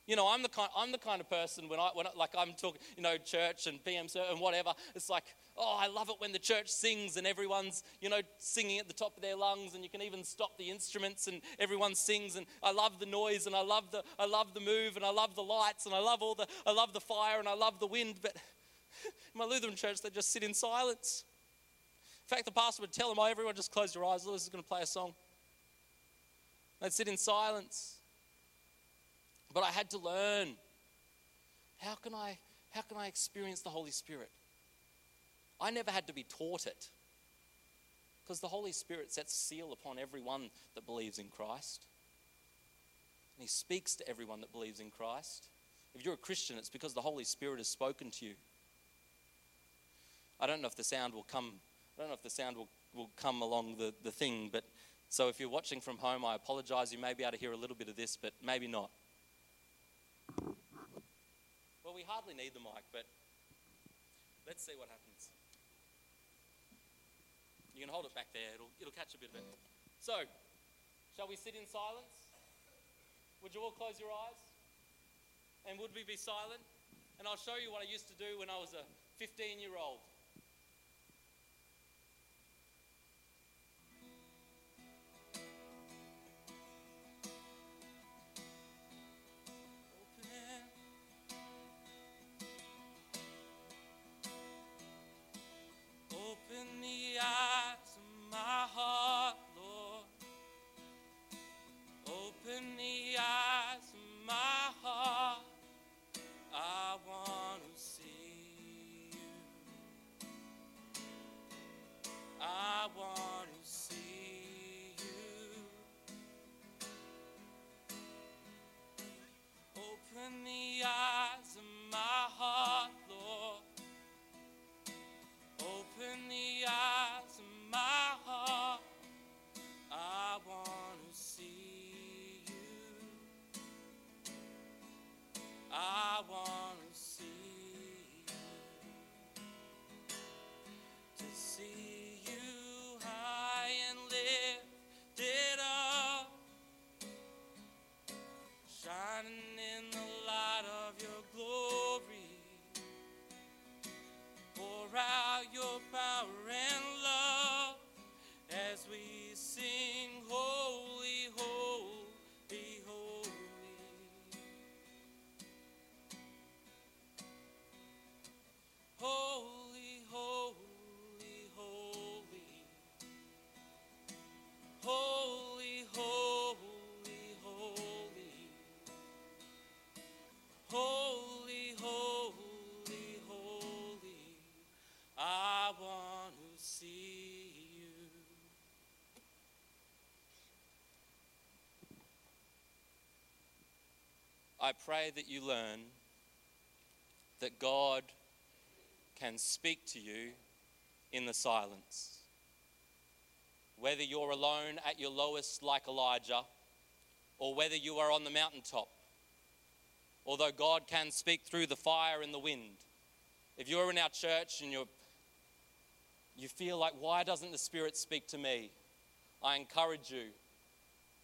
You 0.06 0.16
know, 0.16 0.28
I'm 0.28 0.42
the 0.42 0.48
kind, 0.48 0.68
I'm 0.76 0.90
the 0.90 0.98
kind 0.98 1.20
of 1.20 1.30
person 1.30 1.68
when 1.68 1.78
I, 1.78 1.90
when 1.94 2.06
I, 2.06 2.10
like 2.16 2.30
I'm 2.36 2.54
talking, 2.54 2.80
you 2.96 3.02
know, 3.02 3.16
church 3.18 3.68
and 3.68 3.82
PM 3.84 4.06
and 4.30 4.40
whatever. 4.40 4.74
It's 4.96 5.08
like, 5.08 5.22
oh, 5.56 5.78
I 5.80 5.86
love 5.86 6.08
it 6.08 6.16
when 6.18 6.32
the 6.32 6.40
church 6.40 6.68
sings 6.68 7.16
and 7.16 7.24
everyone's, 7.24 7.84
you 8.00 8.08
know, 8.08 8.20
singing 8.38 8.80
at 8.80 8.88
the 8.88 8.94
top 8.94 9.16
of 9.16 9.22
their 9.22 9.36
lungs, 9.36 9.74
and 9.74 9.84
you 9.84 9.90
can 9.90 10.02
even 10.02 10.24
stop 10.24 10.58
the 10.58 10.70
instruments 10.70 11.28
and 11.28 11.40
everyone 11.60 11.94
sings. 11.94 12.34
And 12.34 12.46
I 12.64 12.72
love 12.72 12.98
the 12.98 13.06
noise, 13.06 13.46
and 13.46 13.54
I 13.54 13.62
love 13.62 13.92
the, 13.92 14.02
I 14.18 14.26
love 14.26 14.54
the 14.54 14.60
move, 14.60 14.96
and 14.96 15.04
I 15.04 15.10
love 15.10 15.36
the 15.36 15.42
lights, 15.42 15.86
and 15.86 15.94
I 15.94 16.00
love 16.00 16.20
all 16.20 16.34
the, 16.34 16.48
I 16.66 16.72
love 16.72 16.92
the 16.92 17.00
fire, 17.00 17.38
and 17.38 17.48
I 17.48 17.54
love 17.54 17.78
the 17.78 17.86
wind. 17.86 18.16
But 18.20 18.36
my 19.34 19.44
Lutheran 19.44 19.76
church, 19.76 20.02
they 20.02 20.10
just 20.10 20.32
sit 20.32 20.42
in 20.42 20.52
silence. 20.52 21.24
In 22.32 22.36
fact, 22.36 22.46
the 22.46 22.52
pastor 22.52 22.80
would 22.80 22.92
tell 22.92 23.10
them, 23.10 23.18
oh, 23.18 23.26
everyone 23.26 23.54
just 23.54 23.70
close 23.70 23.94
your 23.94 24.06
eyes. 24.06 24.24
Lewis 24.24 24.44
is 24.44 24.48
going 24.48 24.64
to 24.64 24.66
play 24.66 24.80
a 24.80 24.86
song. 24.86 25.12
They'd 26.80 26.90
sit 26.90 27.06
in 27.06 27.18
silence. 27.18 27.96
But 29.52 29.64
I 29.64 29.70
had 29.70 29.90
to 29.90 29.98
learn 29.98 30.54
how 31.76 31.94
can 31.96 32.14
I, 32.14 32.38
how 32.70 32.80
can 32.80 32.96
I 32.96 33.06
experience 33.06 33.60
the 33.60 33.68
Holy 33.68 33.90
Spirit? 33.90 34.30
I 35.60 35.70
never 35.70 35.90
had 35.90 36.06
to 36.06 36.14
be 36.14 36.24
taught 36.24 36.64
it 36.64 36.88
because 38.24 38.40
the 38.40 38.48
Holy 38.48 38.72
Spirit 38.72 39.12
sets 39.12 39.34
seal 39.34 39.70
upon 39.70 39.98
everyone 39.98 40.48
that 40.74 40.86
believes 40.86 41.18
in 41.18 41.28
Christ. 41.28 41.84
And 43.36 43.42
He 43.42 43.48
speaks 43.48 43.94
to 43.96 44.08
everyone 44.08 44.40
that 44.40 44.52
believes 44.52 44.80
in 44.80 44.88
Christ. 44.88 45.50
If 45.94 46.02
you're 46.02 46.14
a 46.14 46.16
Christian, 46.16 46.56
it's 46.56 46.70
because 46.70 46.94
the 46.94 47.02
Holy 47.02 47.24
Spirit 47.24 47.58
has 47.58 47.68
spoken 47.68 48.10
to 48.12 48.24
you. 48.24 48.32
I 50.40 50.46
don't 50.46 50.62
know 50.62 50.68
if 50.68 50.76
the 50.76 50.82
sound 50.82 51.12
will 51.12 51.24
come. 51.24 51.56
I 52.02 52.04
don't 52.04 52.18
know 52.18 52.18
if 52.18 52.26
the 52.26 52.34
sound 52.34 52.58
will, 52.58 52.66
will 52.90 53.14
come 53.14 53.46
along 53.46 53.78
the, 53.78 53.94
the 54.02 54.10
thing, 54.10 54.50
but 54.50 54.66
so 55.06 55.30
if 55.30 55.38
you're 55.38 55.46
watching 55.46 55.78
from 55.78 56.02
home, 56.02 56.26
I 56.26 56.34
apologize. 56.34 56.90
You 56.90 56.98
may 56.98 57.14
be 57.14 57.22
able 57.22 57.30
to 57.30 57.38
hear 57.38 57.54
a 57.54 57.56
little 57.56 57.78
bit 57.78 57.86
of 57.86 57.94
this, 57.94 58.18
but 58.18 58.34
maybe 58.42 58.66
not. 58.66 58.90
Well, 61.86 61.94
we 61.94 62.02
hardly 62.02 62.34
need 62.34 62.58
the 62.58 62.64
mic, 62.66 62.82
but 62.90 63.06
let's 64.50 64.66
see 64.66 64.74
what 64.74 64.90
happens. 64.90 65.30
You 67.70 67.86
can 67.86 67.88
hold 67.88 68.10
it 68.10 68.14
back 68.18 68.34
there, 68.34 68.50
it'll, 68.58 68.74
it'll 68.82 68.98
catch 68.98 69.14
a 69.14 69.18
bit 69.22 69.30
of 69.30 69.38
it. 69.38 69.46
So, 70.02 70.26
shall 71.14 71.30
we 71.30 71.38
sit 71.38 71.54
in 71.54 71.70
silence? 71.70 72.34
Would 73.46 73.54
you 73.54 73.62
all 73.62 73.70
close 73.70 74.02
your 74.02 74.10
eyes? 74.10 74.42
And 75.70 75.78
would 75.78 75.94
we 75.94 76.02
be 76.02 76.18
silent? 76.18 76.66
And 77.22 77.30
I'll 77.30 77.38
show 77.38 77.62
you 77.62 77.70
what 77.70 77.78
I 77.78 77.86
used 77.86 78.10
to 78.10 78.18
do 78.18 78.42
when 78.42 78.50
I 78.50 78.58
was 78.58 78.74
a 78.74 78.82
15 79.22 79.62
year 79.62 79.78
old. 79.78 80.02
I 194.62 194.70
pray 194.72 195.10
that 195.16 195.28
you 195.28 195.44
learn 195.44 195.80
that 197.40 197.58
God 197.58 198.04
can 199.18 199.36
speak 199.36 199.84
to 199.86 199.98
you 199.98 200.30
in 201.10 201.26
the 201.26 201.34
silence. 201.34 202.18
Whether 203.76 204.04
you're 204.04 204.30
alone 204.30 204.78
at 204.88 205.00
your 205.00 205.10
lowest, 205.10 205.64
like 205.64 205.88
Elijah, 205.88 206.42
or 207.40 207.56
whether 207.56 207.74
you 207.74 207.96
are 207.96 208.12
on 208.12 208.22
the 208.22 208.30
mountaintop, 208.30 208.88
although 210.24 210.52
God 210.56 210.82
can 210.86 211.10
speak 211.10 211.40
through 211.42 211.66
the 211.66 211.74
fire 211.74 212.22
and 212.22 212.32
the 212.32 212.38
wind. 212.38 212.76
If 213.58 213.68
you're 213.68 213.90
in 213.90 213.98
our 213.98 214.10
church 214.10 214.62
and 214.62 214.70
you're, 214.70 214.86
you 216.36 216.46
feel 216.46 216.78
like, 216.78 216.92
why 217.00 217.24
doesn't 217.24 217.50
the 217.50 217.58
Spirit 217.58 217.96
speak 217.96 218.28
to 218.28 218.38
me? 218.38 218.70
I 219.42 219.56
encourage 219.56 220.12
you 220.12 220.28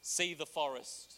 see 0.03 0.35
the 0.35 0.45
forest, 0.45 1.18